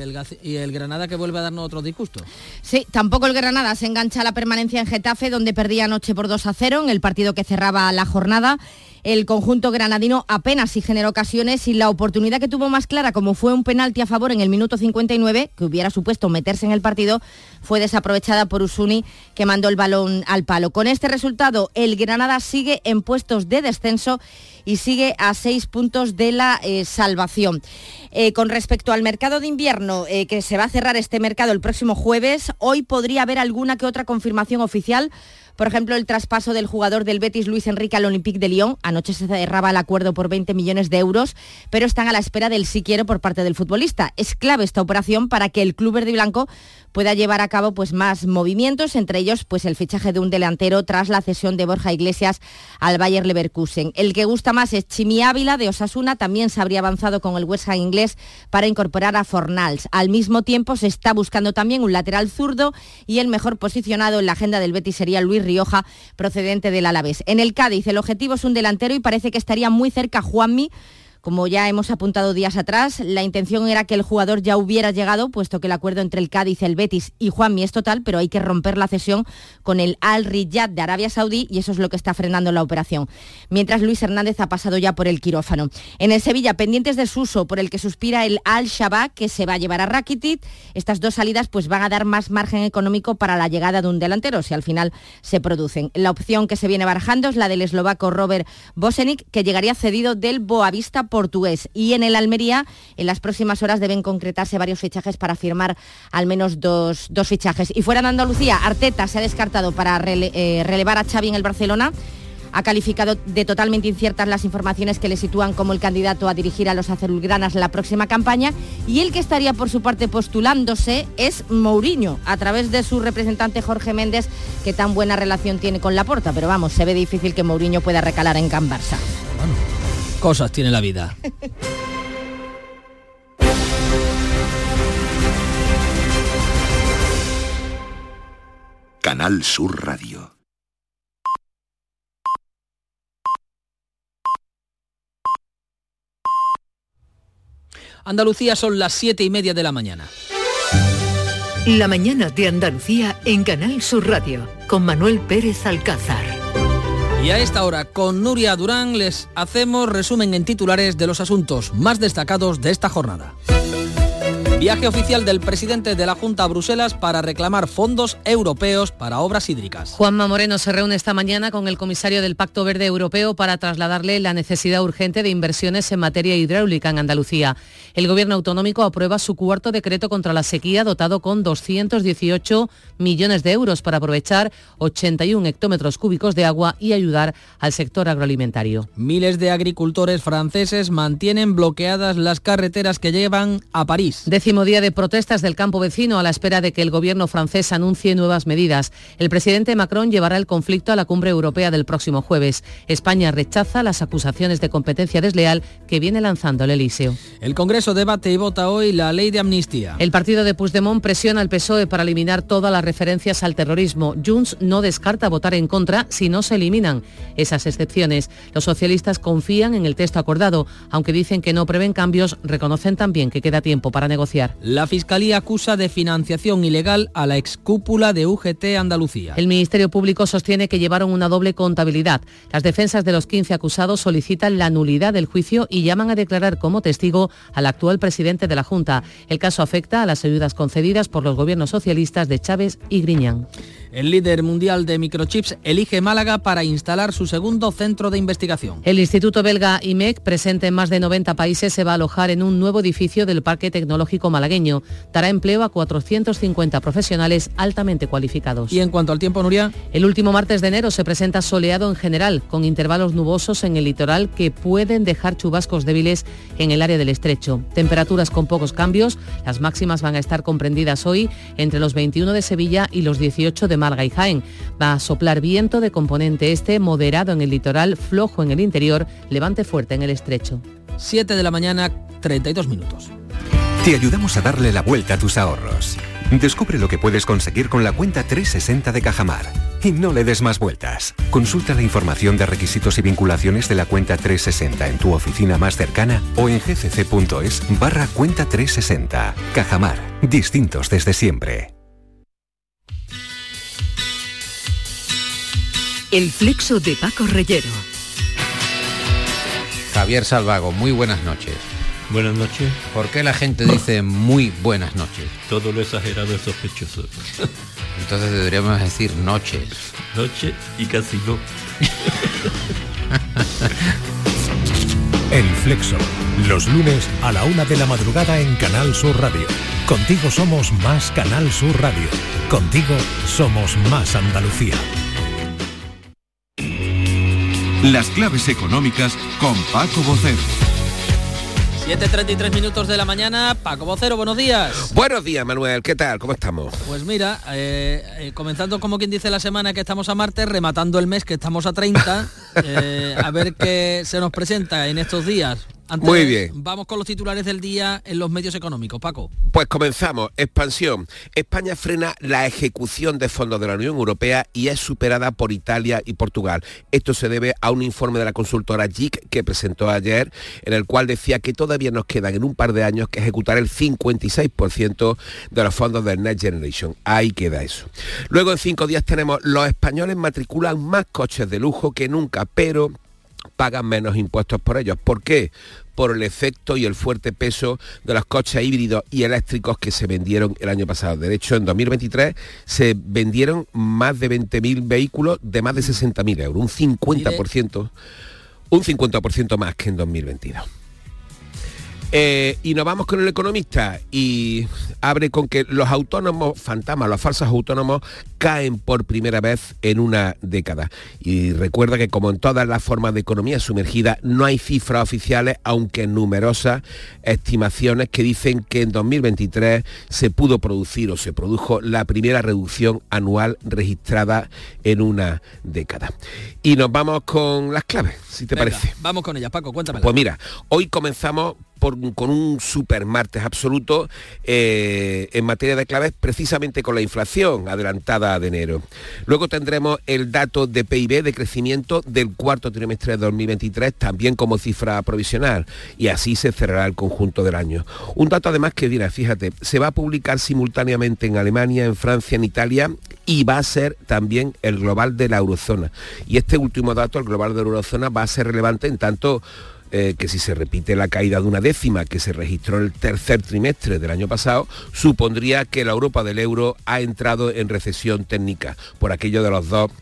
[0.57, 2.23] el, Granada que vuelve a darnos otro disgusto?
[2.61, 6.29] Sí, tampoco el Granada se engancha a la permanencia en Getafe, donde perdía anoche por
[6.29, 8.59] 2 a 0 en el partido que cerraba la jornada
[9.07, 13.35] el conjunto granadino apenas sí generó ocasiones y la oportunidad que tuvo más clara, como
[13.35, 16.81] fue un penalti a favor en el minuto 59, que hubiera supuesto meterse en el
[16.81, 17.21] partido,
[17.63, 19.05] fue desaprovechada por Usuni,
[19.37, 20.71] que mandó el balón al palo.
[20.71, 24.19] Con este resultado, el Granada sigue en puestos de descenso
[24.65, 27.63] y sigue a seis puntos de la eh, salvación.
[28.11, 31.53] Eh, con respecto al mercado de invierno, eh, que se va a cerrar este mercado
[31.53, 35.13] el próximo jueves, hoy podría haber alguna que otra confirmación oficial
[35.57, 38.77] por ejemplo, el traspaso del jugador del Betis Luis Enrique al Olympique de Lyon.
[38.83, 41.35] Anoche se cerraba el acuerdo por 20 millones de euros,
[41.71, 44.13] pero están a la espera del sí quiero por parte del futbolista.
[44.17, 46.49] Es clave esta operación para que el club verde y blanco
[46.93, 50.85] pueda llevar a cabo pues, más movimientos, entre ellos pues, el fichaje de un delantero
[50.85, 52.41] tras la cesión de Borja Iglesias
[52.81, 53.93] al Bayer Leverkusen.
[53.95, 57.45] El que gusta más es Chimi Ávila de Osasuna, también se habría avanzado con el
[57.45, 58.17] West Ham inglés
[58.51, 59.89] para incorporar a Fornals.
[59.93, 62.73] Al mismo tiempo se está buscando también un lateral zurdo
[63.07, 67.23] y el mejor posicionado en la agenda del Betis sería Luis Rioja, procedente del Alavés.
[67.27, 70.71] En el Cádiz el objetivo es un delantero y parece que estaría muy cerca Juanmi
[71.27, 75.29] Como ya hemos apuntado días atrás, la intención era que el jugador ya hubiera llegado,
[75.29, 78.29] puesto que el acuerdo entre el Cádiz, el Betis y Juanmi es total, pero hay
[78.29, 79.25] que romper la cesión
[79.65, 82.63] con el Al Riyad de Arabia Saudí y eso es lo que está frenando la
[82.63, 83.09] operación.
[83.51, 85.69] Mientras Luis Hernández ha pasado ya por el quirófano.
[85.99, 89.47] En el Sevilla, pendientes de Suso, por el que suspira el Al Shabak, que se
[89.47, 93.17] va a llevar a Rakitic, estas dos salidas pues van a dar más margen económico
[93.17, 95.91] para la llegada de un delantero, si al final se producen.
[95.93, 100.15] La opción que se viene barajando es la del eslovaco Robert Bosenic, que llegaría cedido
[100.15, 101.09] del Boavista
[101.73, 105.77] Y en el Almería, en las próximas horas deben concretarse varios fichajes para firmar
[106.13, 107.73] al menos dos, dos fichajes.
[107.75, 111.43] Y fuera de Andalucía, Arteta se ha descartado para eh, relevar a Xavi en el
[111.43, 111.93] Barcelona.
[112.53, 116.69] Ha calificado de totalmente inciertas las informaciones que le sitúan como el candidato a dirigir
[116.71, 118.53] a los azulgranas la próxima campaña.
[118.87, 123.61] Y el que estaría por su parte postulándose es Mourinho, a través de su representante
[123.61, 124.29] Jorge Méndez,
[124.65, 128.01] que tan buena relación tiene con Laporta, pero vamos, se ve difícil que Mourinho pueda
[128.01, 128.97] recalar en Can Barça.
[130.19, 131.17] Cosas tiene la vida.
[139.01, 140.37] Canal Sur Radio.
[148.05, 150.09] Andalucía son las siete y media de la mañana.
[151.67, 156.26] La mañana de Andalucía en Canal Sur Radio con Manuel Pérez Alcázar.
[157.27, 161.75] Y a esta hora, con Nuria Durán, les hacemos resumen en titulares de los asuntos
[161.75, 163.35] más destacados de esta jornada.
[164.59, 169.51] Viaje oficial del presidente de la Junta a Bruselas para reclamar fondos europeos para obras
[169.51, 169.91] hídricas.
[169.91, 174.19] Juanma Moreno se reúne esta mañana con el comisario del Pacto Verde Europeo para trasladarle
[174.19, 177.55] la necesidad urgente de inversiones en materia hidráulica en Andalucía.
[177.93, 183.53] El gobierno autonómico aprueba su cuarto decreto contra la sequía dotado con 218 millones de
[183.53, 188.89] euros para aprovechar 81 hectómetros cúbicos de agua y ayudar al sector agroalimentario.
[188.97, 194.23] Miles de agricultores franceses mantienen bloqueadas las carreteras que llevan a París.
[194.47, 197.73] Décimo día de protestas del campo vecino a la espera de que el gobierno francés
[197.73, 198.93] anuncie nuevas medidas.
[199.19, 202.63] El presidente Macron llevará el conflicto a la cumbre europea del próximo jueves.
[202.87, 207.17] España rechaza las acusaciones de competencia desleal que viene lanzando el Elíseo.
[207.41, 209.97] El Congreso debate y vota hoy la ley de amnistía.
[209.99, 214.15] El partido de Puigdemont presiona al PSOE para eliminar todas las referencias al terrorismo.
[214.25, 217.03] Junts no descarta votar en contra si no se eliminan
[217.37, 218.31] esas excepciones.
[218.55, 223.31] Los socialistas confían en el texto acordado, aunque dicen que no prevén cambios, reconocen también
[223.31, 224.36] que queda tiempo para negociar.
[224.61, 229.35] La Fiscalía acusa de financiación ilegal a la excúpula de UGT Andalucía.
[229.37, 232.21] El Ministerio Público sostiene que llevaron una doble contabilidad.
[232.53, 236.59] Las defensas de los 15 acusados solicitan la nulidad del juicio y llaman a declarar
[236.59, 239.03] como testigo al actual presidente de la Junta.
[239.29, 243.47] El caso afecta a las ayudas concedidas por los gobiernos socialistas de Chávez y Griñán.
[243.93, 248.81] El líder mundial de microchips elige Málaga para instalar su segundo centro de investigación.
[248.85, 252.43] El Instituto belga IMEC, presente en más de 90 países, se va a alojar en
[252.43, 254.83] un nuevo edificio del Parque Tecnológico malagueño.
[255.13, 258.73] Dará empleo a 450 profesionales altamente cualificados.
[258.73, 259.73] Y en cuanto al tiempo, Nuria.
[259.93, 263.85] El último martes de enero se presenta soleado en general, con intervalos nubosos en el
[263.85, 266.27] litoral que pueden dejar chubascos débiles
[266.59, 267.63] en el área del estrecho.
[267.75, 272.43] Temperaturas con pocos cambios, las máximas van a estar comprendidas hoy entre los 21 de
[272.43, 274.43] Sevilla y los 18 de Málaga y Jaén.
[274.81, 279.07] Va a soplar viento de componente este, moderado en el litoral, flojo en el interior,
[279.31, 280.61] levante fuerte en el estrecho.
[280.97, 283.11] 7 de la mañana, 32 minutos.
[283.85, 285.97] Te ayudamos a darle la vuelta a tus ahorros.
[286.31, 289.47] Descubre lo que puedes conseguir con la cuenta 360 de Cajamar.
[289.83, 291.15] Y no le des más vueltas.
[291.31, 295.77] Consulta la información de requisitos y vinculaciones de la cuenta 360 en tu oficina más
[295.77, 299.35] cercana o en gcc.es barra cuenta 360.
[299.55, 299.99] Cajamar.
[300.23, 301.76] Distintos desde siempre.
[306.17, 307.69] El flexo de Paco Reyero.
[309.93, 311.53] Javier Salvago, muy buenas noches.
[312.09, 312.73] Buenas noches.
[312.95, 315.27] ¿Por qué la gente dice muy buenas noches?
[315.51, 317.07] Todo lo exagerado es sospechoso.
[318.01, 319.69] Entonces deberíamos decir noches.
[320.15, 321.37] Noche y casi no.
[325.31, 325.99] El Flexo,
[326.49, 329.47] los lunes a la una de la madrugada en Canal Sur Radio.
[329.85, 332.09] Contigo somos más Canal Sur Radio.
[332.49, 334.77] Contigo somos más Andalucía.
[337.83, 340.39] Las claves económicas con Paco Bocero.
[341.87, 343.55] 7.33 minutos de la mañana.
[343.63, 344.93] Paco Vocero, buenos días.
[344.93, 345.83] Buenos días, Manuel.
[345.83, 346.19] ¿Qué tal?
[346.19, 346.75] ¿Cómo estamos?
[346.89, 350.99] Pues mira, eh, eh, comenzando como quien dice la semana que estamos a martes, rematando
[350.99, 352.29] el mes que estamos a 30,
[352.65, 355.67] eh, a ver qué se nos presenta en estos días.
[355.89, 356.51] Antes, Muy bien.
[356.55, 358.99] Vamos con los titulares del día en los medios económicos.
[359.01, 359.31] Paco.
[359.53, 360.31] Pues comenzamos.
[360.37, 361.07] Expansión.
[361.35, 366.03] España frena la ejecución de fondos de la Unión Europea y es superada por Italia
[366.05, 366.65] y Portugal.
[366.91, 370.87] Esto se debe a un informe de la consultora JIC que presentó ayer, en el
[370.87, 375.17] cual decía que todavía nos quedan en un par de años que ejecutar el 56%
[375.51, 376.97] de los fondos del Next Generation.
[377.05, 377.89] Ahí queda eso.
[378.29, 382.91] Luego en cinco días tenemos los españoles matriculan más coches de lujo que nunca, pero
[383.57, 384.97] pagan menos impuestos por ellos.
[385.03, 385.51] ¿Por qué?
[385.97, 390.07] por el efecto y el fuerte peso de los coches híbridos y eléctricos que se
[390.07, 391.17] vendieron el año pasado.
[391.17, 392.35] De hecho, en 2023
[392.67, 397.91] se vendieron más de 20.000 vehículos de más de 60.000 euros, un 50%,
[398.69, 400.86] un 50% más que en 2022.
[402.19, 404.67] Eh, y nos vamos con el economista y
[405.03, 408.01] abre con que los autónomos fantasmas, los falsos autónomos,
[408.39, 410.91] caen por primera vez en una década.
[411.21, 415.59] Y recuerda que como en todas las formas de economía sumergida, no hay cifras oficiales,
[415.63, 416.83] aunque numerosas
[417.23, 423.03] estimaciones que dicen que en 2023 se pudo producir o se produjo la primera reducción
[423.11, 424.49] anual registrada
[424.85, 426.15] en una década.
[426.63, 428.95] Y nos vamos con las claves, si te Venga, parece.
[429.03, 430.01] Vamos con ellas, Paco, cuéntame.
[430.01, 430.39] Pues mira,
[430.71, 434.09] hoy comenzamos con un super martes absoluto
[434.45, 438.83] eh, en materia de claves, precisamente con la inflación adelantada de enero.
[439.27, 444.59] Luego tendremos el dato de PIB de crecimiento del cuarto trimestre de 2023, también como
[444.59, 445.67] cifra provisional,
[445.99, 447.85] y así se cerrará el conjunto del año.
[448.15, 452.37] Un dato además que, mira, fíjate, se va a publicar simultáneamente en Alemania, en Francia,
[452.37, 452.91] en Italia
[453.25, 455.91] y va a ser también el global de la eurozona.
[456.27, 459.43] Y este último dato, el global de la eurozona, va a ser relevante en tanto
[459.93, 463.43] eh, que si se repite la caída de una décima que se registró el tercer
[463.43, 468.77] trimestre del año pasado, supondría que la Europa del euro ha entrado en recesión técnica
[468.99, 469.93] por aquello de los dos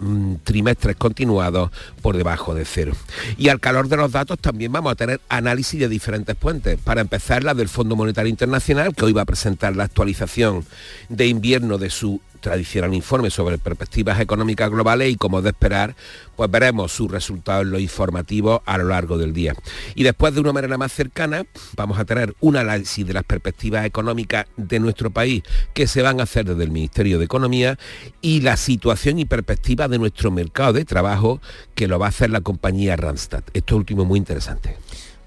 [0.00, 1.70] mm, trimestres continuados
[2.02, 2.92] por debajo de cero.
[3.38, 6.80] Y al calor de los datos también vamos a tener análisis de diferentes puentes.
[6.80, 10.64] Para empezar, la del Fondo Monetario Internacional, que hoy va a presentar la actualización
[11.08, 15.94] de invierno de su tradicional informe sobre perspectivas económicas globales y como de esperar,
[16.36, 19.54] pues veremos sus resultados en los informativos a lo largo del día.
[19.94, 21.44] Y después de una manera más cercana,
[21.76, 25.42] vamos a tener un análisis de las perspectivas económicas de nuestro país
[25.74, 27.78] que se van a hacer desde el Ministerio de Economía
[28.20, 31.40] y la situación y perspectiva de nuestro mercado de trabajo
[31.74, 33.44] que lo va a hacer la compañía Randstad.
[33.52, 34.76] Esto último muy interesante.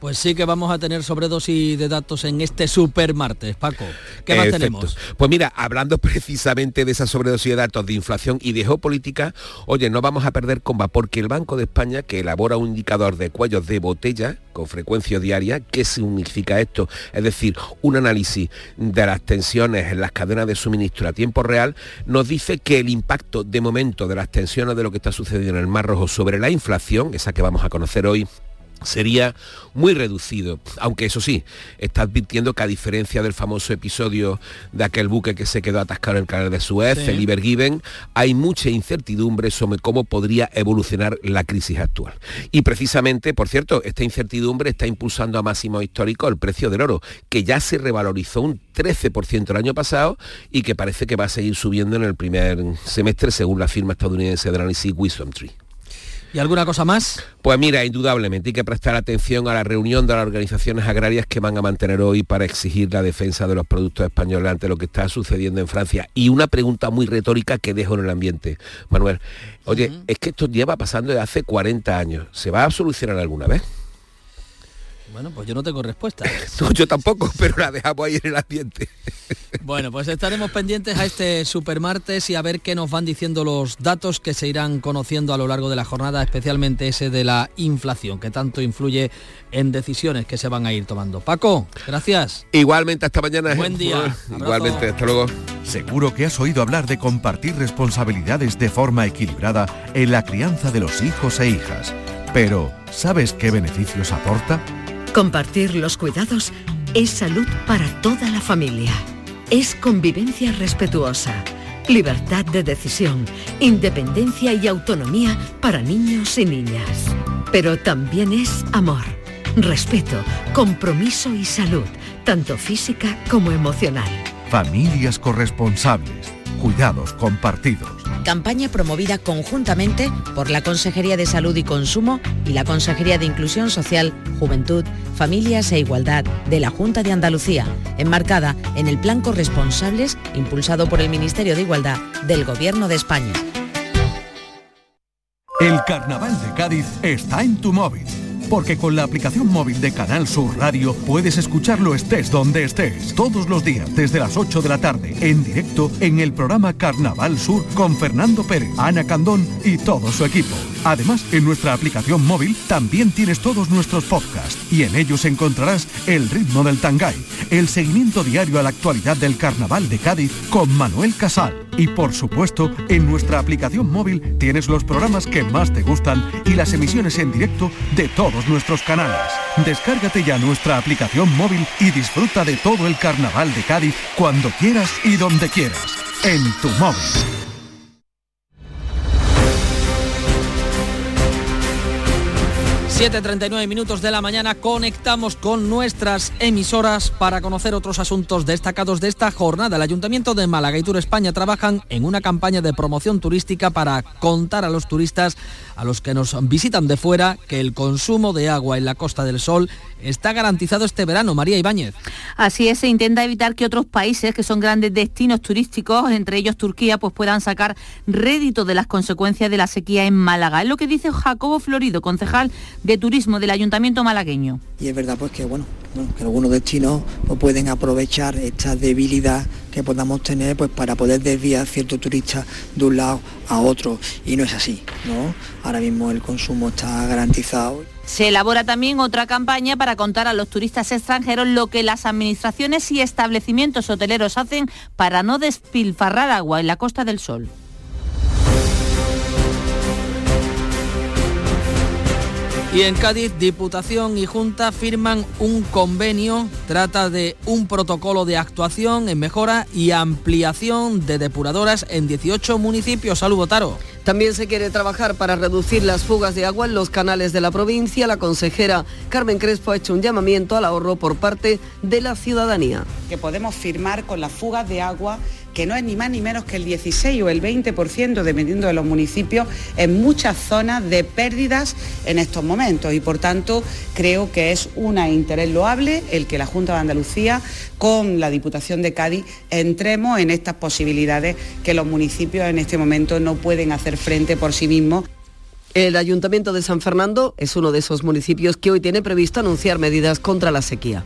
[0.04, 3.86] Pues sí que vamos a tener sobredosis de datos en este super martes, Paco.
[4.26, 4.98] ¿Qué más tenemos?
[5.16, 9.34] Pues mira, hablando precisamente de esa sobredosis de datos de inflación y de geopolítica,
[9.66, 13.16] oye, no vamos a perder comba porque el Banco de España, que elabora un indicador
[13.16, 16.90] de cuellos de botella con frecuencia diaria, ¿qué significa esto?
[17.14, 21.78] Es decir, un análisis de las tensiones en las cadenas de suministro a tiempo real,
[22.06, 25.52] nos dice que el impacto de momento de las tensiones de lo que está sucediendo
[25.52, 28.28] en el Mar Rojo sobre la inflación, esa que vamos a conocer hoy,
[28.84, 29.36] sería
[29.74, 31.44] muy reducido, aunque eso sí,
[31.78, 34.40] está advirtiendo que a diferencia del famoso episodio
[34.72, 37.10] de aquel buque que se quedó atascado en el canal de Suez, Sí.
[37.12, 37.82] el Iber Given,
[38.14, 42.14] hay mucha incertidumbre sobre cómo podría evolucionar la crisis actual.
[42.52, 47.02] Y precisamente, por cierto, esta incertidumbre está impulsando a máximo histórico el precio del oro,
[47.30, 50.18] que ya se revalorizó un 13% el año pasado
[50.52, 53.94] y que parece que va a seguir subiendo en el primer semestre según la firma
[53.94, 55.52] estadounidense de análisis Wisdom Tree.
[56.34, 57.24] ¿Y alguna cosa más?
[57.44, 61.40] Pues mira, indudablemente hay que prestar atención a la reunión de las organizaciones agrarias que
[61.40, 64.86] van a mantener hoy para exigir la defensa de los productos españoles ante lo que
[64.86, 66.10] está sucediendo en Francia.
[66.16, 68.58] Y una pregunta muy retórica que dejo en el ambiente,
[68.90, 69.20] Manuel.
[69.66, 72.26] Oye, es que esto lleva pasando desde hace 40 años.
[72.32, 73.62] ¿Se va a solucionar alguna vez?
[75.14, 76.26] Bueno, pues yo no tengo respuesta.
[76.60, 78.90] No, yo tampoco, pero la dejamos ahí en el ambiente.
[79.62, 83.78] Bueno, pues estaremos pendientes a este supermartes y a ver qué nos van diciendo los
[83.78, 87.50] datos que se irán conociendo a lo largo de la jornada, especialmente ese de la
[87.56, 89.10] inflación, que tanto influye
[89.52, 91.22] en decisiones que se van a ir tomando.
[91.22, 92.46] Paco, gracias.
[92.52, 93.54] Igualmente, hasta mañana.
[93.54, 94.00] Buen día.
[94.00, 94.36] Abrazo.
[94.38, 95.28] Igualmente, hasta luego.
[95.64, 100.82] Seguro que has oído hablar de compartir responsabilidades de forma equilibrada en la crianza de
[100.82, 101.94] los hijos e hijas.
[102.34, 104.60] Pero, ¿sabes qué beneficios aporta?
[105.14, 106.52] Compartir los cuidados
[106.96, 108.92] es salud para toda la familia.
[109.52, 111.36] Es convivencia respetuosa,
[111.88, 113.24] libertad de decisión,
[113.60, 117.16] independencia y autonomía para niños y niñas.
[117.52, 119.04] Pero también es amor,
[119.56, 120.18] respeto,
[120.52, 121.86] compromiso y salud,
[122.24, 124.10] tanto física como emocional.
[124.50, 126.34] Familias corresponsables,
[126.64, 127.92] cuidados compartidos.
[128.24, 133.70] Campaña promovida conjuntamente por la Consejería de Salud y Consumo y la Consejería de Inclusión
[133.70, 134.86] Social, Juventud,
[135.18, 137.66] Familias e Igualdad de la Junta de Andalucía,
[137.98, 141.98] enmarcada en el Plan Corresponsables impulsado por el Ministerio de Igualdad
[142.28, 143.34] del Gobierno de España.
[145.60, 148.23] El carnaval de Cádiz está en tu móvil.
[148.50, 153.50] Porque con la aplicación móvil de Canal Sur Radio puedes escucharlo estés donde estés, todos
[153.50, 157.66] los días desde las 8 de la tarde, en directo en el programa Carnaval Sur
[157.74, 160.56] con Fernando Pérez, Ana Candón y todo su equipo.
[160.86, 166.30] Además, en nuestra aplicación móvil también tienes todos nuestros podcasts y en ellos encontrarás el
[166.30, 167.16] ritmo del tangay,
[167.50, 171.68] el seguimiento diario a la actualidad del Carnaval de Cádiz con Manuel Casal.
[171.78, 176.54] Y por supuesto, en nuestra aplicación móvil tienes los programas que más te gustan y
[176.54, 179.32] las emisiones en directo de todos nuestros canales.
[179.66, 184.92] Descárgate ya nuestra aplicación móvil y disfruta de todo el Carnaval de Cádiz cuando quieras
[185.04, 185.98] y donde quieras.
[186.24, 187.43] En tu móvil.
[193.04, 199.10] 7.39 minutos de la mañana conectamos con nuestras emisoras para conocer otros asuntos destacados de
[199.10, 199.76] esta jornada.
[199.76, 204.04] El Ayuntamiento de Málaga y Tour España trabajan en una campaña de promoción turística para
[204.04, 205.36] contar a los turistas,
[205.76, 209.26] a los que nos visitan de fuera, que el consumo de agua en la Costa
[209.26, 209.70] del Sol
[210.02, 211.36] está garantizado este verano.
[211.36, 211.96] María Ibáñez.
[212.38, 216.56] Así es, se intenta evitar que otros países que son grandes destinos turísticos, entre ellos
[216.56, 217.76] Turquía, pues puedan sacar
[218.08, 220.62] rédito de las consecuencias de la sequía en Málaga.
[220.62, 222.52] Es lo que dice Jacobo Florido, concejal
[222.84, 224.60] de Turismo del Ayuntamiento malagueño.
[224.80, 225.66] Y es verdad pues que bueno,
[226.18, 231.68] que algunos destinos pues, pueden aprovechar esta debilidad que podamos tener pues para poder desviar
[231.68, 233.20] ciertos turistas de un lado
[233.50, 235.34] a otro y no es así, ¿no?
[235.64, 237.84] Ahora mismo el consumo está garantizado.
[238.06, 242.92] Se elabora también otra campaña para contar a los turistas extranjeros lo que las administraciones
[242.92, 247.50] y establecimientos hoteleros hacen para no despilfarrar agua en la Costa del Sol.
[252.76, 259.10] Y en Cádiz, Diputación y Junta firman un convenio, trata de un protocolo de actuación
[259.10, 263.20] en mejora y ampliación de depuradoras en 18 municipios.
[263.20, 263.78] Salud, Botaro.
[264.04, 267.52] También se quiere trabajar para reducir las fugas de agua en los canales de la
[267.52, 268.08] provincia.
[268.08, 272.86] La consejera Carmen Crespo ha hecho un llamamiento al ahorro por parte de la ciudadanía.
[273.08, 275.20] Que podemos firmar con las fugas de agua
[275.54, 278.74] que no es ni más ni menos que el 16 o el 20%, dependiendo de
[278.74, 279.48] los municipios,
[279.78, 281.76] en muchas zonas de pérdidas
[282.06, 282.94] en estos momentos.
[282.94, 287.42] Y por tanto, creo que es un interés loable el que la Junta de Andalucía,
[287.78, 293.20] con la Diputación de Cádiz, entremos en estas posibilidades que los municipios en este momento
[293.20, 295.06] no pueden hacer frente por sí mismos.
[295.74, 299.80] El Ayuntamiento de San Fernando es uno de esos municipios que hoy tiene previsto anunciar
[299.80, 301.04] medidas contra la sequía.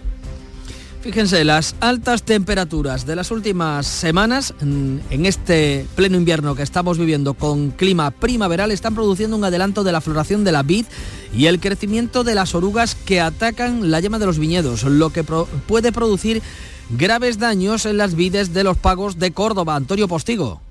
[1.01, 7.33] Fíjense, las altas temperaturas de las últimas semanas en este pleno invierno que estamos viviendo
[7.33, 10.85] con clima primaveral están produciendo un adelanto de la floración de la vid
[11.33, 15.23] y el crecimiento de las orugas que atacan la yema de los viñedos, lo que
[15.23, 16.41] puede producir
[16.89, 19.75] graves daños en las vides de los pagos de Córdoba.
[19.75, 20.66] Antonio Postigo.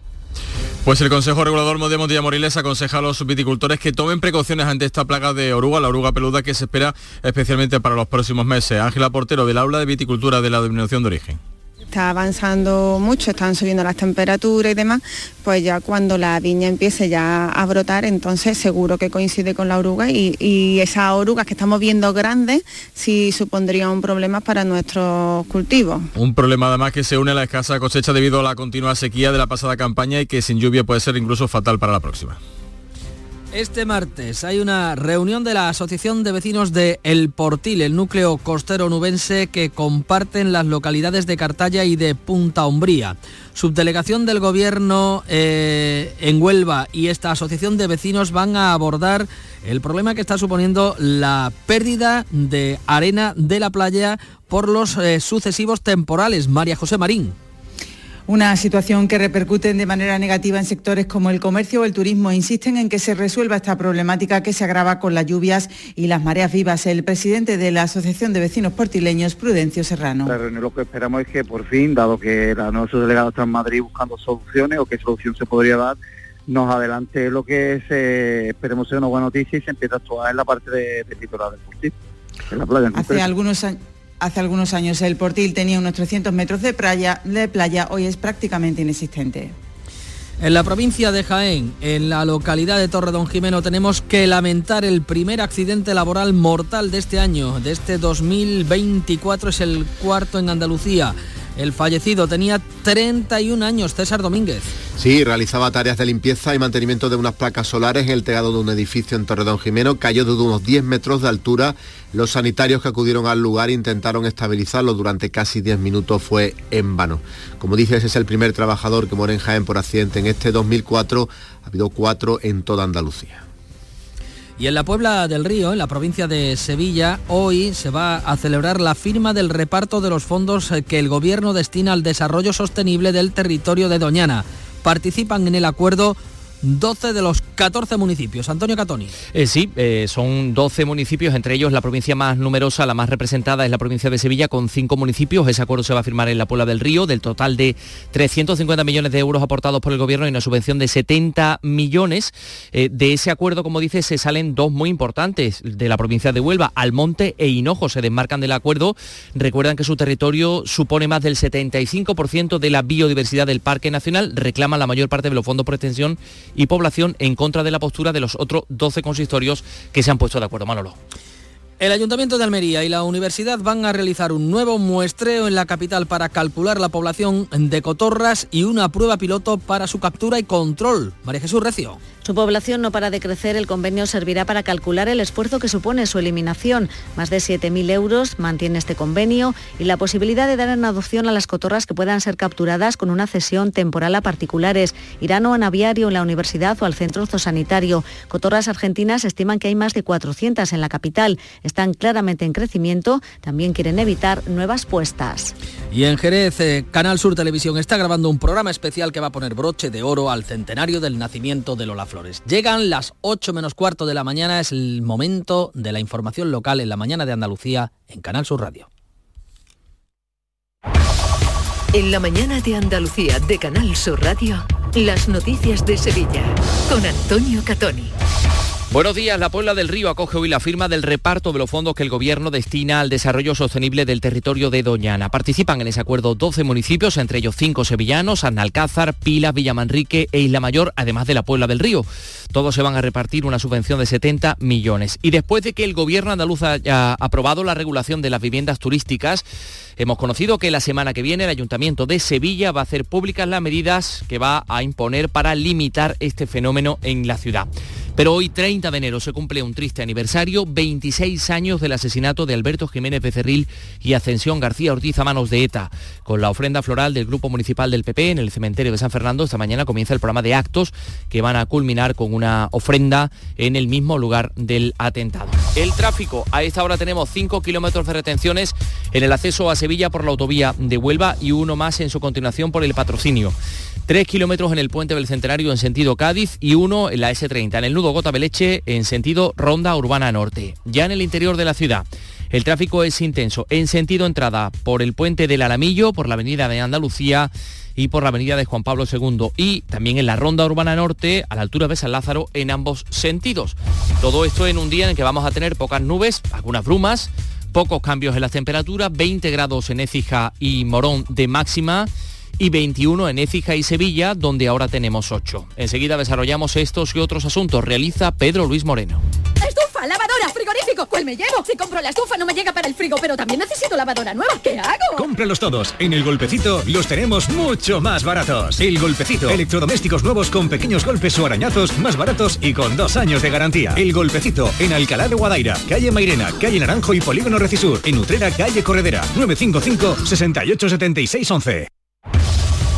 [0.87, 4.85] Pues el Consejo Regulador de Montilla Moriles aconseja a los viticultores que tomen precauciones ante
[4.85, 8.81] esta plaga de oruga, la oruga peluda que se espera especialmente para los próximos meses.
[8.81, 11.56] Ángela Portero del Aula de Viticultura de la Denominación de Origen
[11.87, 15.01] está avanzando mucho, están subiendo las temperaturas y demás,
[15.45, 19.79] pues ya cuando la viña empiece ya a brotar, entonces seguro que coincide con la
[19.79, 20.37] oruga y,
[20.81, 22.63] esas orugas que estamos viendo grandes
[22.95, 26.03] sí supondrían un problema para nuestros cultivos.
[26.15, 29.33] Un problema además que se une a la escasa cosecha debido a la continua sequía
[29.33, 32.39] de la pasada campaña y que sin lluvia puede ser incluso fatal para la próxima.
[33.57, 38.37] Este martes hay una reunión de la Asociación de Vecinos de El Portil, el núcleo
[38.37, 43.17] costero nubense que comparten las localidades de Cartaya y de Punta Umbría.
[43.55, 49.27] Subdelegación del Gobierno eh, en Huelva y esta Asociación de Vecinos van a abordar
[49.65, 55.19] el problema que está suponiendo la pérdida de arena de la playa por los eh,
[55.19, 56.49] sucesivos temporales.
[56.49, 57.33] María José Marín
[58.27, 62.33] una situación que repercute de manera negativa en sectores como el comercio o el turismo.
[62.33, 66.23] Insisten en que se resuelva esta problemática que se agrava con las lluvias y las
[66.23, 66.87] mareas vivas.
[66.87, 70.27] El presidente de la Asociación de Vecinos Portileños, Prudencio Serrano.
[70.27, 73.83] Lo que esperamos es que por fin, dado que la nuestro delegado está en Madrid
[73.83, 75.97] buscando soluciones o qué solución se podría dar,
[76.47, 79.99] nos adelante lo que es, eh, esperemos ser una buena noticia y se empieza a
[79.99, 81.95] actuar en la parte de, de litoral deportivo,
[82.51, 82.91] en la playa.
[82.95, 83.81] Hace algunos años
[84.19, 88.17] Hace algunos años el Portil tenía unos 300 metros de playa, de playa, hoy es
[88.17, 89.51] prácticamente inexistente.
[90.41, 94.85] En la provincia de Jaén, en la localidad de Torre Don Jimeno, tenemos que lamentar
[94.85, 100.49] el primer accidente laboral mortal de este año, de este 2024, es el cuarto en
[100.49, 101.15] Andalucía.
[101.57, 104.63] El fallecido tenía 31 años, César Domínguez.
[104.99, 108.59] Sí, realizaba tareas de limpieza y mantenimiento de unas placas solares en el tegado de
[108.59, 109.99] un edificio en Torredón Jimeno.
[109.99, 111.75] Cayó de unos 10 metros de altura.
[112.13, 116.23] Los sanitarios que acudieron al lugar intentaron estabilizarlo durante casi 10 minutos.
[116.23, 117.21] Fue en vano.
[117.59, 121.29] Como dices, es el primer trabajador que muere en Jaén por accidente en este 2004.
[121.65, 123.46] Ha habido cuatro en toda Andalucía.
[124.59, 128.37] Y en la Puebla del Río, en la provincia de Sevilla, hoy se va a
[128.39, 133.13] celebrar la firma del reparto de los fondos que el gobierno destina al desarrollo sostenible
[133.13, 134.47] del territorio de Doñana.
[134.83, 136.17] Participan en el acuerdo
[136.63, 138.49] 12 de los 14 municipios.
[138.49, 139.09] Antonio Catoni.
[139.35, 143.65] Eh, sí, eh, son 12 municipios, entre ellos la provincia más numerosa, la más representada
[143.65, 145.49] es la provincia de Sevilla, con 5 municipios.
[145.49, 147.77] Ese acuerdo se va a firmar en la Puebla del Río, del total de
[148.11, 152.33] 350 millones de euros aportados por el gobierno y una subvención de 70 millones.
[152.73, 156.41] Eh, de ese acuerdo, como dice, se salen dos muy importantes de la provincia de
[156.41, 157.89] Huelva, Almonte e Hinojo.
[157.89, 158.97] Se desmarcan del acuerdo.
[159.35, 164.33] Recuerdan que su territorio supone más del 75% de la biodiversidad del Parque Nacional.
[164.35, 166.19] Reclaman la mayor parte de los fondos por extensión
[166.57, 170.19] y población en contra de la postura de los otros 12 consistorios que se han
[170.19, 170.67] puesto de acuerdo.
[170.67, 170.95] Manolo.
[171.79, 175.67] El Ayuntamiento de Almería y la Universidad van a realizar un nuevo muestreo en la
[175.67, 180.45] capital para calcular la población de cotorras y una prueba piloto para su captura y
[180.45, 181.13] control.
[181.23, 181.99] María Jesús Recio.
[182.27, 186.07] Su población no para de crecer, el convenio servirá para calcular el esfuerzo que supone
[186.07, 186.91] su eliminación.
[187.15, 191.33] Más de 7.000 euros mantiene este convenio y la posibilidad de dar en adopción a
[191.33, 195.59] las cotorras que puedan ser capturadas con una cesión temporal a particulares, irán o a
[195.59, 198.03] naviario en la universidad o al centro zoosanitario.
[198.27, 201.39] Cotorras argentinas estiman que hay más de 400 en la capital.
[201.63, 205.55] Están claramente en crecimiento, también quieren evitar nuevas puestas.
[205.93, 209.33] Y en Jerez, eh, Canal Sur Televisión está grabando un programa especial que va a
[209.33, 212.16] poner broche de oro al centenario del nacimiento de Lola Flores.
[212.47, 216.81] Llegan las 8 menos cuarto de la mañana, es el momento de la información local
[216.81, 218.89] en la mañana de Andalucía en Canal Sur Radio.
[221.93, 224.65] En la mañana de Andalucía de Canal Sur Radio,
[224.95, 226.43] las noticias de Sevilla
[226.91, 228.11] con Antonio Catoni.
[228.97, 229.39] Buenos días.
[229.39, 232.09] La Puebla del Río acoge hoy la firma del reparto de los fondos que el
[232.09, 235.29] Gobierno destina al desarrollo sostenible del territorio de Doñana.
[235.29, 240.61] Participan en ese acuerdo 12 municipios, entre ellos 5 sevillanos, Annalcázar, Pilas, Villamanrique e Isla
[240.61, 242.07] Mayor, además de la Puebla del Río.
[242.53, 245.19] Todos se van a repartir una subvención de 70 millones.
[245.21, 249.45] Y después de que el Gobierno andaluz haya aprobado la regulación de las viviendas turísticas,
[249.99, 253.47] hemos conocido que la semana que viene el Ayuntamiento de Sevilla va a hacer públicas
[253.47, 257.69] las medidas que va a imponer para limitar este fenómeno en la ciudad.
[258.17, 262.55] Pero hoy, 30 de enero, se cumple un triste aniversario, 26 años del asesinato de
[262.55, 263.69] Alberto Jiménez Becerril
[264.01, 265.91] y Ascensión García Ortiz a manos de ETA.
[266.23, 269.45] Con la ofrenda floral del Grupo Municipal del PP en el cementerio de San Fernando,
[269.45, 270.95] esta mañana comienza el programa de actos
[271.29, 275.51] que van a culminar con una ofrenda en el mismo lugar del atentado.
[275.75, 278.75] El tráfico, a esta hora tenemos 5 kilómetros de retenciones
[279.13, 282.19] en el acceso a Sevilla por la autovía de Huelva y uno más en su
[282.19, 283.53] continuación por el patrocinio.
[284.07, 287.79] Tres kilómetros en el puente del Centenario en sentido Cádiz y uno en la S30,
[287.79, 290.77] en el nudo Gota Beleche en sentido Ronda Urbana Norte.
[290.85, 292.07] Ya en el interior de la ciudad.
[292.51, 296.69] El tráfico es intenso en sentido entrada por el puente del Alamillo, por la avenida
[296.69, 297.51] de Andalucía
[297.97, 301.45] y por la avenida de Juan Pablo II y también en la Ronda Urbana Norte
[301.49, 303.77] a la altura de San Lázaro en ambos sentidos.
[304.21, 307.29] Todo esto en un día en el que vamos a tener pocas nubes, algunas brumas,
[307.73, 312.07] pocos cambios en las temperaturas, 20 grados en Écija y Morón de máxima
[312.59, 315.67] y 21 en Écija y Sevilla, donde ahora tenemos 8.
[315.77, 317.85] Enseguida desarrollamos estos y otros asuntos.
[317.85, 319.21] Realiza Pedro Luis Moreno.
[319.57, 320.07] ¡Estufa!
[320.07, 320.49] ¡Lavadora!
[320.53, 321.07] ¡Frigorífico!
[321.07, 321.65] ¿Cuál me llevo?
[321.67, 324.55] Si compro la estufa no me llega para el frigo, pero también necesito lavadora nueva.
[324.63, 325.17] ¿Qué hago?
[325.17, 325.95] Cómpralos todos.
[325.99, 328.81] En El Golpecito los tenemos mucho más baratos.
[328.81, 329.51] El Golpecito.
[329.51, 333.95] Electrodomésticos nuevos con pequeños golpes o arañazos más baratos y con dos años de garantía.
[333.97, 334.71] El Golpecito.
[334.79, 338.01] En Alcalá de Guadaira, calle Mairena, calle Naranjo y Polígono Recisur.
[338.05, 339.23] En Utrera, calle Corredera.
[339.35, 341.96] 955 68 76 11.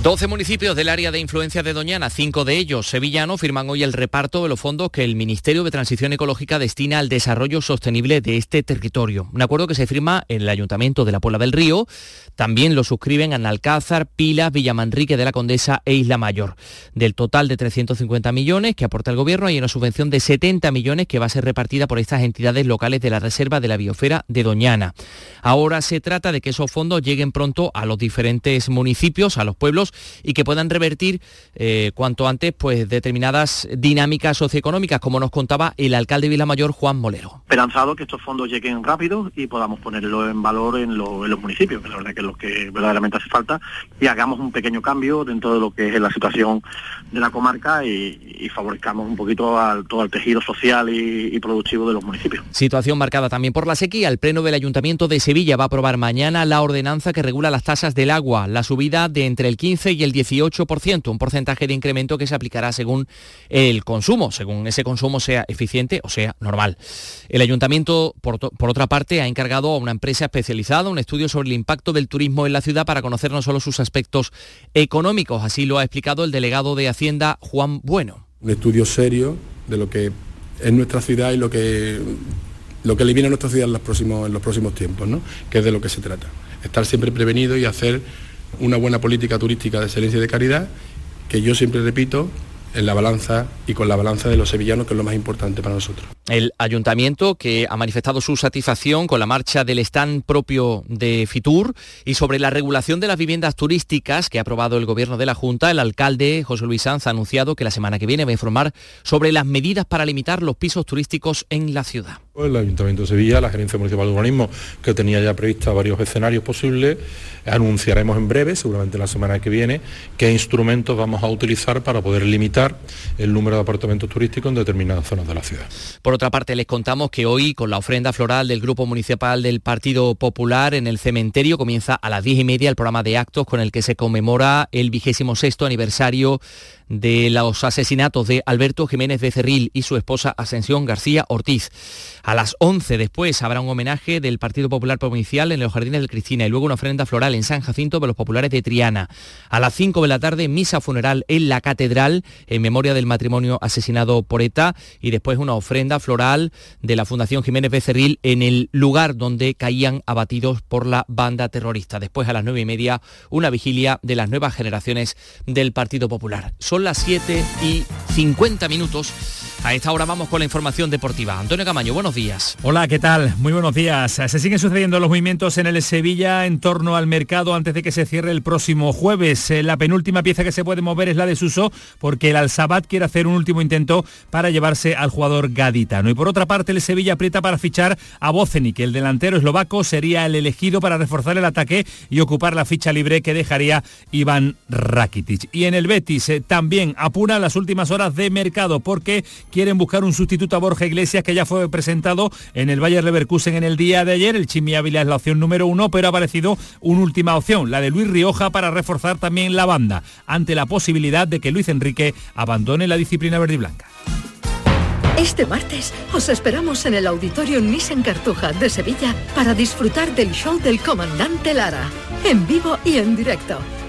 [0.00, 3.92] 12 municipios del área de influencia de Doñana, cinco de ellos sevillanos, firman hoy el
[3.92, 8.38] reparto de los fondos que el Ministerio de Transición Ecológica destina al desarrollo sostenible de
[8.38, 9.28] este territorio.
[9.32, 11.86] Un acuerdo que se firma en el Ayuntamiento de la Puebla del Río,
[12.34, 16.56] también lo suscriben Analcázar, Pilas, Villamanrique de la Condesa e Isla Mayor.
[16.94, 21.06] Del total de 350 millones que aporta el Gobierno, hay una subvención de 70 millones
[21.06, 24.24] que va a ser repartida por estas entidades locales de la Reserva de la Biosfera
[24.26, 24.94] de Doñana.
[25.42, 29.54] Ahora se trata de que esos fondos lleguen pronto a los diferentes municipios, a los
[29.54, 29.81] pueblos,
[30.22, 31.20] y que puedan revertir
[31.54, 36.98] eh, cuanto antes pues, determinadas dinámicas socioeconómicas, como nos contaba el alcalde de Vilamayor, Juan
[36.98, 37.40] Molero.
[37.44, 41.40] Esperanzado que estos fondos lleguen rápido y podamos ponerlo en valor en, lo- en los
[41.40, 43.60] municipios, que la verdad que es lo que verdaderamente hace falta,
[44.00, 46.62] y hagamos un pequeño cambio dentro de lo que es la situación
[47.10, 51.40] de la comarca y, y favorezcamos un poquito al, todo el tejido social y, y
[51.40, 52.44] productivo de los municipios.
[52.50, 54.08] Situación marcada también por la sequía.
[54.08, 57.62] El Pleno del Ayuntamiento de Sevilla va a aprobar mañana la ordenanza que regula las
[57.64, 61.66] tasas del agua, la subida de entre el 15 15 y el 18%, un porcentaje
[61.66, 63.06] de incremento que se aplicará según
[63.48, 66.76] el consumo, según ese consumo sea eficiente o sea normal.
[67.30, 71.48] El ayuntamiento, por, por otra parte, ha encargado a una empresa especializada un estudio sobre
[71.48, 74.30] el impacto del turismo en la ciudad para conocer no solo sus aspectos
[74.74, 78.26] económicos, así lo ha explicado el delegado de Hacienda, Juan Bueno.
[78.42, 80.12] Un estudio serio de lo que
[80.60, 81.98] es nuestra ciudad y lo que
[82.84, 85.22] lo que le viene a nuestra ciudad en los próximos, en los próximos tiempos, ¿no?
[85.48, 86.26] que es de lo que se trata.
[86.62, 88.02] Estar siempre prevenido y hacer
[88.60, 90.68] una buena política turística de excelencia y de calidad,
[91.28, 92.30] que yo siempre repito,
[92.74, 95.62] en la balanza y con la balanza de los sevillanos, que es lo más importante
[95.62, 96.06] para nosotros.
[96.28, 101.74] El ayuntamiento que ha manifestado su satisfacción con la marcha del stand propio de Fitur
[102.04, 105.34] y sobre la regulación de las viviendas turísticas que ha aprobado el gobierno de la
[105.34, 108.32] Junta, el alcalde José Luis Sanz ha anunciado que la semana que viene va a
[108.32, 112.18] informar sobre las medidas para limitar los pisos turísticos en la ciudad.
[112.34, 114.48] El Ayuntamiento de Sevilla, la Gerencia Municipal de Urbanismo,
[114.82, 116.96] que tenía ya prevista varios escenarios posibles,
[117.44, 119.80] anunciaremos en breve, seguramente la semana que viene,
[120.16, 122.61] qué instrumentos vamos a utilizar para poder limitar
[123.18, 125.64] el número de apartamentos turísticos en determinadas zonas de la ciudad.
[126.02, 129.60] Por otra parte, les contamos que hoy, con la ofrenda floral del Grupo Municipal del
[129.60, 133.46] Partido Popular en el cementerio, comienza a las diez y media el programa de actos
[133.46, 136.40] con el que se conmemora el vigésimo sexto aniversario
[136.92, 141.70] de los asesinatos de Alberto Jiménez Becerril y su esposa Ascensión García Ortiz.
[142.22, 146.10] A las 11 después habrá un homenaje del Partido Popular Provincial en los Jardines del
[146.10, 149.08] Cristina y luego una ofrenda floral en San Jacinto de los populares de Triana.
[149.48, 153.58] A las 5 de la tarde, misa funeral en la Catedral en memoria del matrimonio
[153.62, 158.68] asesinado por ETA y después una ofrenda floral de la Fundación Jiménez Becerril en el
[158.70, 161.98] lugar donde caían abatidos por la banda terrorista.
[161.98, 165.16] Después a las 9 y media, una vigilia de las nuevas generaciones
[165.46, 166.52] del Partido Popular
[166.82, 169.12] las 7 y 50 minutos.
[169.64, 171.38] A esta hora vamos con la información deportiva.
[171.38, 172.58] Antonio Camaño, buenos días.
[172.64, 173.36] Hola, ¿qué tal?
[173.36, 174.10] Muy buenos días.
[174.10, 177.92] Se siguen sucediendo los movimientos en el Sevilla en torno al mercado antes de que
[177.92, 179.52] se cierre el próximo jueves.
[179.52, 182.88] Eh, la penúltima pieza que se puede mover es la de Suso porque el Al-Sabat
[182.88, 186.10] quiere hacer un último intento para llevarse al jugador gaditano.
[186.10, 188.32] Y por otra parte, el Sevilla aprieta para fichar a
[188.74, 192.92] que El delantero eslovaco sería el elegido para reforzar el ataque y ocupar la ficha
[192.92, 195.48] libre que dejaría Iván Rakitic.
[195.52, 200.02] Y en el Betis eh, también apura las últimas horas de mercado porque quieren buscar
[200.02, 203.76] un sustituto a Borja Iglesias que ya fue presentado en el Bayer Leverkusen en el
[203.76, 204.34] día de ayer.
[204.34, 207.80] El Chimi Ávila es la opción número uno, pero ha aparecido una última opción, la
[207.80, 212.14] de Luis Rioja para reforzar también la banda, ante la posibilidad de que Luis Enrique
[212.34, 213.86] abandone la disciplina verde y blanca.
[215.18, 220.58] Este martes os esperamos en el Auditorio Nissan Cartuja de Sevilla para disfrutar del show
[220.58, 221.90] del comandante Lara,
[222.24, 223.58] en vivo y en directo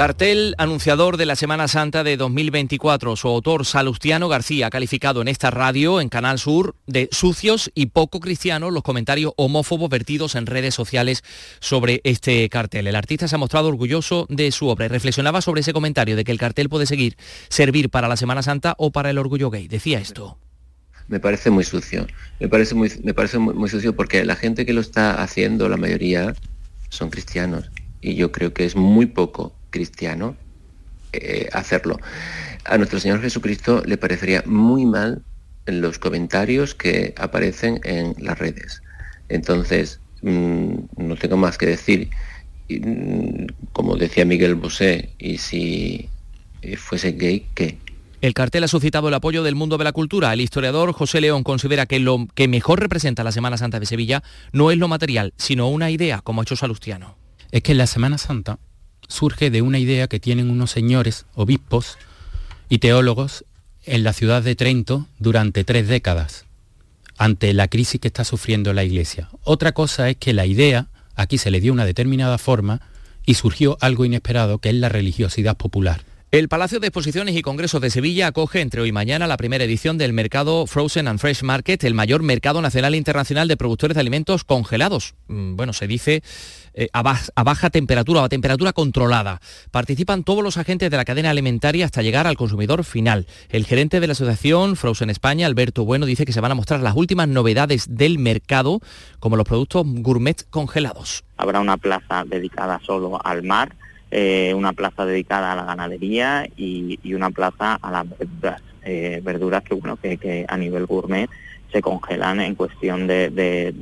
[0.00, 3.16] Cartel anunciador de la Semana Santa de 2024.
[3.16, 7.84] Su autor, Salustiano García, ha calificado en esta radio, en Canal Sur, de sucios y
[7.84, 11.22] poco cristianos los comentarios homófobos vertidos en redes sociales
[11.58, 12.86] sobre este cartel.
[12.86, 16.24] El artista se ha mostrado orgulloso de su obra y reflexionaba sobre ese comentario de
[16.24, 17.18] que el cartel puede seguir
[17.50, 19.68] servir para la Semana Santa o para el orgullo gay.
[19.68, 20.38] Decía esto
[21.08, 22.06] me parece muy sucio.
[22.38, 25.76] Me parece muy, me parece muy, sucio porque la gente que lo está haciendo, la
[25.76, 26.34] mayoría,
[26.88, 27.70] son cristianos.
[28.00, 30.36] Y yo creo que es muy poco cristiano
[31.12, 31.98] eh, hacerlo.
[32.64, 35.22] A nuestro Señor Jesucristo le parecería muy mal
[35.66, 38.82] en los comentarios que aparecen en las redes.
[39.28, 42.10] Entonces, mm, no tengo más que decir.
[42.68, 46.08] Mm, como decía Miguel Bosé, y si
[46.76, 47.78] fuese gay, ¿qué?
[48.20, 50.32] El cartel ha suscitado el apoyo del mundo de la cultura.
[50.32, 54.22] El historiador José León considera que lo que mejor representa la Semana Santa de Sevilla
[54.52, 57.16] no es lo material, sino una idea, como ha hecho Salustiano.
[57.50, 58.58] Es que en la Semana Santa
[59.10, 61.98] surge de una idea que tienen unos señores, obispos
[62.68, 63.44] y teólogos
[63.84, 66.46] en la ciudad de Trento durante tres décadas,
[67.18, 69.28] ante la crisis que está sufriendo la Iglesia.
[69.42, 70.86] Otra cosa es que la idea,
[71.16, 72.80] aquí se le dio una determinada forma
[73.26, 76.02] y surgió algo inesperado, que es la religiosidad popular.
[76.32, 79.64] El Palacio de Exposiciones y Congresos de Sevilla acoge entre hoy y mañana la primera
[79.64, 83.96] edición del mercado Frozen and Fresh Market, el mayor mercado nacional e internacional de productores
[83.96, 85.16] de alimentos congelados.
[85.26, 86.22] Mm, bueno, se dice
[86.74, 89.40] eh, a, baja temperatura o a temperatura controlada.
[89.72, 93.26] Participan todos los agentes de la cadena alimentaria hasta llegar al consumidor final.
[93.48, 96.78] El gerente de la asociación Frozen España, Alberto Bueno, dice que se van a mostrar
[96.78, 98.78] las últimas novedades del mercado,
[99.18, 101.24] como los productos gourmet congelados.
[101.36, 103.74] Habrá una plaza dedicada solo al mar
[104.10, 108.62] eh, una plaza dedicada a la ganadería y, una plaza a las verduras.
[108.84, 111.28] eh, que a nivel gourmet
[111.72, 113.74] se congelan en cuestión de,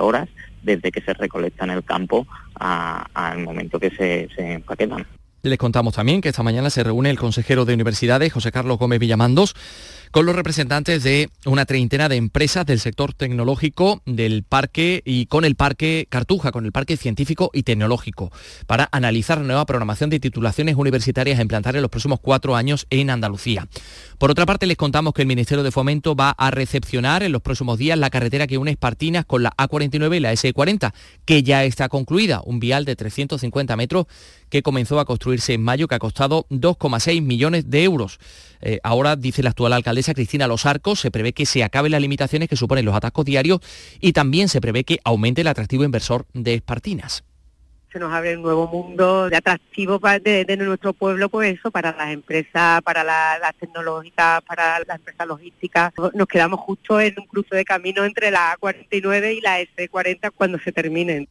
[0.00, 0.28] horas
[0.62, 5.06] desde que se recolectan el campo al momento que se, se empaquetan.
[5.44, 8.98] Les contamos también que esta mañana se reúne el consejero de universidades, José Carlos Gómez
[8.98, 9.54] Villamandos,
[10.14, 15.44] con los representantes de una treintena de empresas del sector tecnológico del parque y con
[15.44, 18.30] el parque Cartuja, con el parque científico y tecnológico,
[18.68, 22.86] para analizar la nueva programación de titulaciones universitarias a implantar en los próximos cuatro años
[22.90, 23.66] en Andalucía.
[24.16, 27.42] Por otra parte, les contamos que el Ministerio de Fomento va a recepcionar en los
[27.42, 30.92] próximos días la carretera que une Espartinas con la A49 y la S40,
[31.24, 34.06] que ya está concluida, un vial de 350 metros
[34.48, 38.20] que comenzó a construirse en mayo, que ha costado 2,6 millones de euros.
[38.60, 42.00] Eh, ahora, dice la actual alcaldesa Cristina Los Arcos, se prevé que se acaben las
[42.00, 43.60] limitaciones que suponen los atascos diarios
[44.00, 47.24] y también se prevé que aumente el atractivo inversor de Espartinas
[47.94, 52.10] se nos abre un nuevo mundo de atractivo de, nuestro pueblo, pues eso, para las
[52.10, 55.92] empresas, para las tecnológicas, para las empresas logísticas.
[56.12, 60.58] Nos quedamos justo en un cruce de camino entre la A49 y la S40 cuando
[60.58, 61.28] se terminen.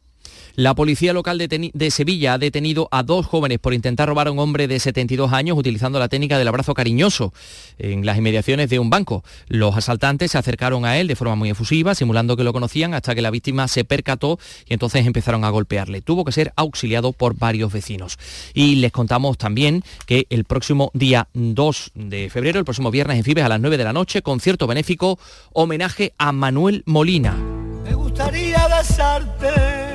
[0.56, 4.38] La policía local de, Sevilla ha detenido a dos jóvenes por intentar robar a un
[4.38, 7.32] hombre de 72 años utilizando la técnica del abrazo cariñoso
[7.76, 9.24] en las inmediaciones de un banco.
[9.48, 13.16] Los asaltantes se acercaron a él de forma muy efusiva, simulando que lo conocían, hasta
[13.16, 14.38] que la víctima se percató
[14.68, 16.02] y entonces empezaron a golpearle.
[16.02, 18.16] Tuvo que ser auxiliado por varios vecinos.
[18.54, 23.24] Y les contamos también que el próximo día 2 de febrero, el próximo viernes en
[23.24, 25.18] Fibes a las 9 de la noche, concierto benéfico,
[25.52, 27.36] homenaje a Manuel Molina.
[27.82, 29.93] Me gustaría besarte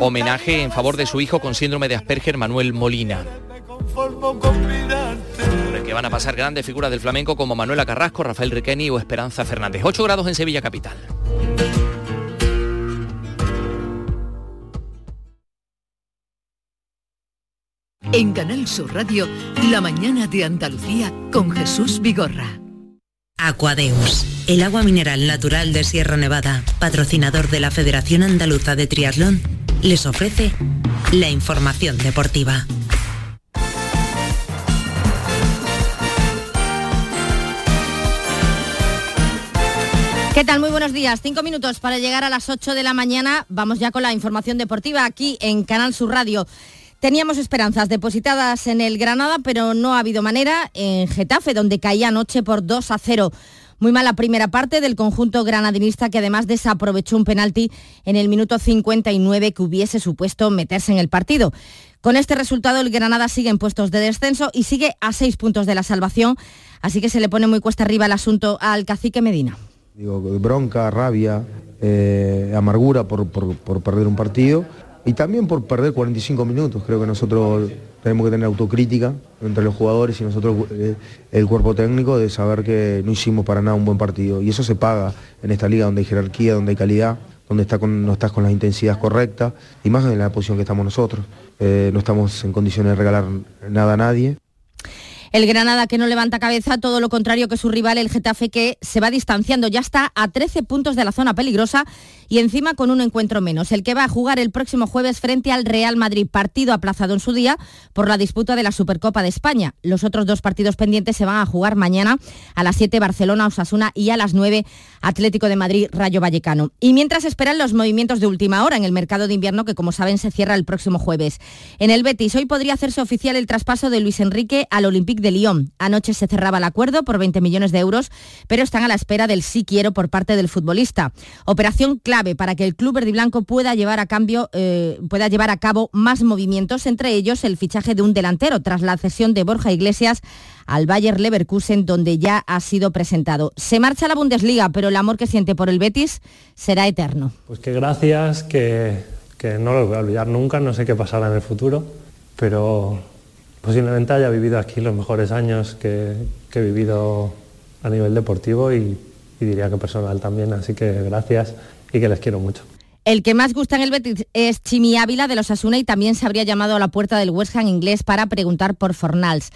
[0.00, 3.24] homenaje en favor de su hijo con síndrome de Asperger, Manuel Molina.
[3.94, 4.12] Por
[5.74, 8.98] el que van a pasar grandes figuras del flamenco como Manuela Carrasco, Rafael Riqueni o
[8.98, 9.82] Esperanza Fernández.
[9.84, 10.96] 8 grados en Sevilla Capital.
[18.12, 19.26] En Canal Sur Radio,
[19.70, 22.60] La mañana de Andalucía con Jesús Vigorra.
[23.38, 29.40] Aquadeus, el agua mineral natural de Sierra Nevada, patrocinador de la Federación Andaluza de Triatlón
[29.82, 30.52] les ofrece
[31.12, 32.66] la información deportiva.
[40.34, 40.60] ¿Qué tal?
[40.60, 41.20] Muy buenos días.
[41.22, 43.44] Cinco minutos para llegar a las 8 de la mañana.
[43.48, 46.46] Vamos ya con la información deportiva aquí en Canal Sur Radio.
[47.00, 52.08] Teníamos esperanzas depositadas en el Granada, pero no ha habido manera en Getafe, donde caía
[52.08, 53.32] anoche por 2 a 0.
[53.82, 57.72] Muy mala primera parte del conjunto granadinista que además desaprovechó un penalti
[58.04, 61.52] en el minuto 59 que hubiese supuesto meterse en el partido.
[62.00, 65.66] Con este resultado el Granada sigue en puestos de descenso y sigue a seis puntos
[65.66, 66.36] de la salvación,
[66.80, 69.58] así que se le pone muy cuesta arriba el asunto al cacique Medina.
[69.96, 71.42] Digo, bronca, rabia,
[71.80, 73.26] eh, amargura por
[73.82, 74.64] perder un partido
[75.04, 76.82] y también por perder 45 minutos.
[76.86, 77.70] Creo que nosotros
[78.02, 80.94] tenemos que tener autocrítica entre los jugadores y nosotros eh,
[81.30, 84.42] el cuerpo técnico de saber que no hicimos para nada un buen partido.
[84.42, 87.78] Y eso se paga en esta liga donde hay jerarquía, donde hay calidad, donde está
[87.78, 89.52] no estás con las intensidades correctas
[89.84, 91.24] y más en la posición que estamos nosotros.
[91.58, 93.24] Eh, no estamos en condiciones de regalar
[93.68, 94.36] nada a nadie.
[95.32, 98.76] El Granada que no levanta cabeza, todo lo contrario que su rival, el Getafe, que
[98.82, 101.86] se va distanciando, ya está a 13 puntos de la zona peligrosa
[102.28, 105.50] y encima con un encuentro menos, el que va a jugar el próximo jueves frente
[105.50, 107.56] al Real Madrid, partido aplazado en su día
[107.94, 109.74] por la disputa de la Supercopa de España.
[109.82, 112.18] Los otros dos partidos pendientes se van a jugar mañana
[112.54, 114.66] a las 7 Barcelona, Osasuna y a las 9
[115.00, 116.72] Atlético de Madrid, Rayo Vallecano.
[116.78, 119.92] Y mientras esperan los movimientos de última hora en el mercado de invierno que como
[119.92, 121.38] saben se cierra el próximo jueves.
[121.78, 125.30] En el Betis hoy podría hacerse oficial el traspaso de Luis Enrique al Olympique de
[125.30, 125.72] Lyon.
[125.78, 128.10] Anoche se cerraba el acuerdo por 20 millones de euros,
[128.46, 131.12] pero están a la espera del sí quiero por parte del futbolista.
[131.46, 135.50] Operación clave para que el club verde blanco pueda llevar a cambio, eh, pueda llevar
[135.50, 139.44] a cabo más movimientos, entre ellos el fichaje de un delantero tras la cesión de
[139.44, 140.20] Borja Iglesias
[140.66, 143.52] al Bayer Leverkusen, donde ya ha sido presentado.
[143.56, 146.20] Se marcha a la Bundesliga, pero el amor que siente por el Betis
[146.54, 147.32] será eterno.
[147.46, 149.04] Pues que gracias, que,
[149.38, 151.84] que no lo voy a olvidar nunca, no sé qué pasará en el futuro,
[152.36, 153.00] pero
[153.62, 156.14] posiblemente haya vivido aquí los mejores años que,
[156.52, 157.32] he vivido
[157.82, 158.98] a nivel deportivo y,
[159.40, 161.54] diría que personal también, así que gracias
[161.92, 162.62] y que les quiero mucho.
[163.04, 166.14] El que más gusta en el Betis es Chimi Ávila de los Asuna y también
[166.14, 169.50] se habría llamado a la puerta del West Ham inglés para preguntar por Fornals.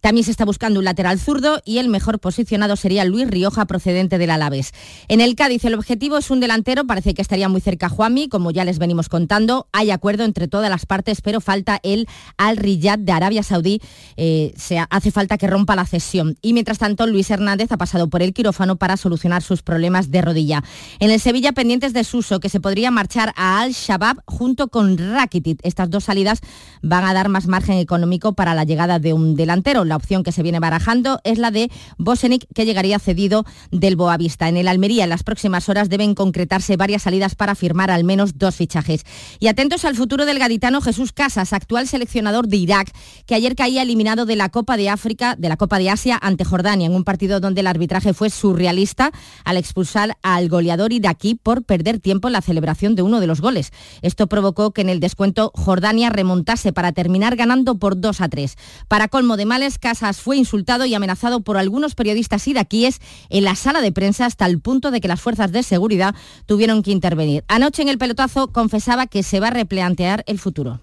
[0.00, 4.18] También se está buscando un lateral zurdo y el mejor posicionado sería Luis Rioja procedente
[4.18, 4.72] del Alavés.
[5.08, 8.50] En el Cádiz el objetivo es un delantero, parece que estaría muy cerca Juanmi, como
[8.50, 9.68] ya les venimos contando.
[9.72, 13.80] Hay acuerdo entre todas las partes, pero falta el Al Riyad de Arabia Saudí.
[14.16, 16.36] Eh, se hace falta que rompa la cesión.
[16.40, 20.22] Y mientras tanto, Luis Hernández ha pasado por el quirófano para solucionar sus problemas de
[20.22, 20.64] rodilla.
[20.98, 24.96] En el Sevilla pendientes de Suso, que se podría marchar a Al Shabab junto con
[24.96, 25.60] Rakitic.
[25.62, 26.40] Estas dos salidas
[26.82, 29.84] van a dar más margen económico para la llegada de un delantero.
[29.90, 31.68] La opción que se viene barajando es la de
[31.98, 34.48] Bosenic, que llegaría cedido del Boavista.
[34.48, 38.38] En el Almería, en las próximas horas deben concretarse varias salidas para firmar al menos
[38.38, 39.04] dos fichajes.
[39.40, 42.92] Y atentos al futuro del gaditano Jesús Casas, actual seleccionador de Irak,
[43.26, 46.44] que ayer caía eliminado de la Copa de África, de la Copa de Asia ante
[46.44, 49.10] Jordania, en un partido donde el arbitraje fue surrealista
[49.44, 53.40] al expulsar al goleador iraquí por perder tiempo en la celebración de uno de los
[53.40, 53.72] goles.
[54.02, 58.56] Esto provocó que en el descuento Jordania remontase para terminar ganando por 2 a 3.
[58.86, 63.56] Para colmo de males, Casas fue insultado y amenazado por algunos periodistas iraquíes en la
[63.56, 66.14] sala de prensa hasta el punto de que las fuerzas de seguridad
[66.46, 67.44] tuvieron que intervenir.
[67.48, 70.80] Anoche en el pelotazo confesaba que se va a replantear el futuro.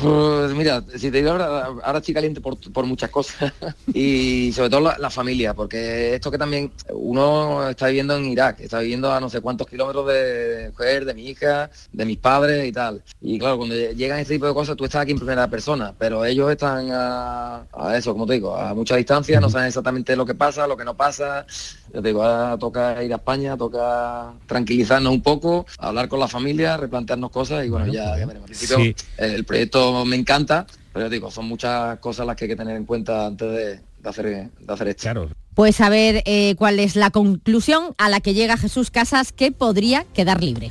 [0.00, 3.52] Pues mira, si te digo ahora, ahora estoy caliente por, muchas cosas
[3.92, 8.78] y sobre todo la, familia, porque esto que también uno está viviendo en Irak, está
[8.78, 12.72] viviendo a no sé cuántos kilómetros de mujer, de mi hija, de mis padres y
[12.72, 13.02] tal.
[13.20, 16.24] Y claro, cuando llegan este tipo de cosas, tú estás aquí en primera persona, pero
[16.24, 20.34] ellos están a, eso, como te digo, a mucha distancia, no saben exactamente lo que
[20.34, 21.44] pasa, lo que no pasa.
[21.92, 26.28] Yo te digo, ahora toca ir a España, toca tranquilizarnos un poco, hablar con la
[26.28, 28.50] familia, replantearnos cosas y bueno, ya, veremos.
[29.18, 32.84] el proyecto me encanta, pero digo, son muchas cosas las que hay que tener en
[32.84, 35.28] cuenta antes de, hacer, de hacer esto.
[35.54, 39.50] Pues a ver eh, cuál es la conclusión a la que llega Jesús Casas que
[39.52, 40.70] podría quedar libre.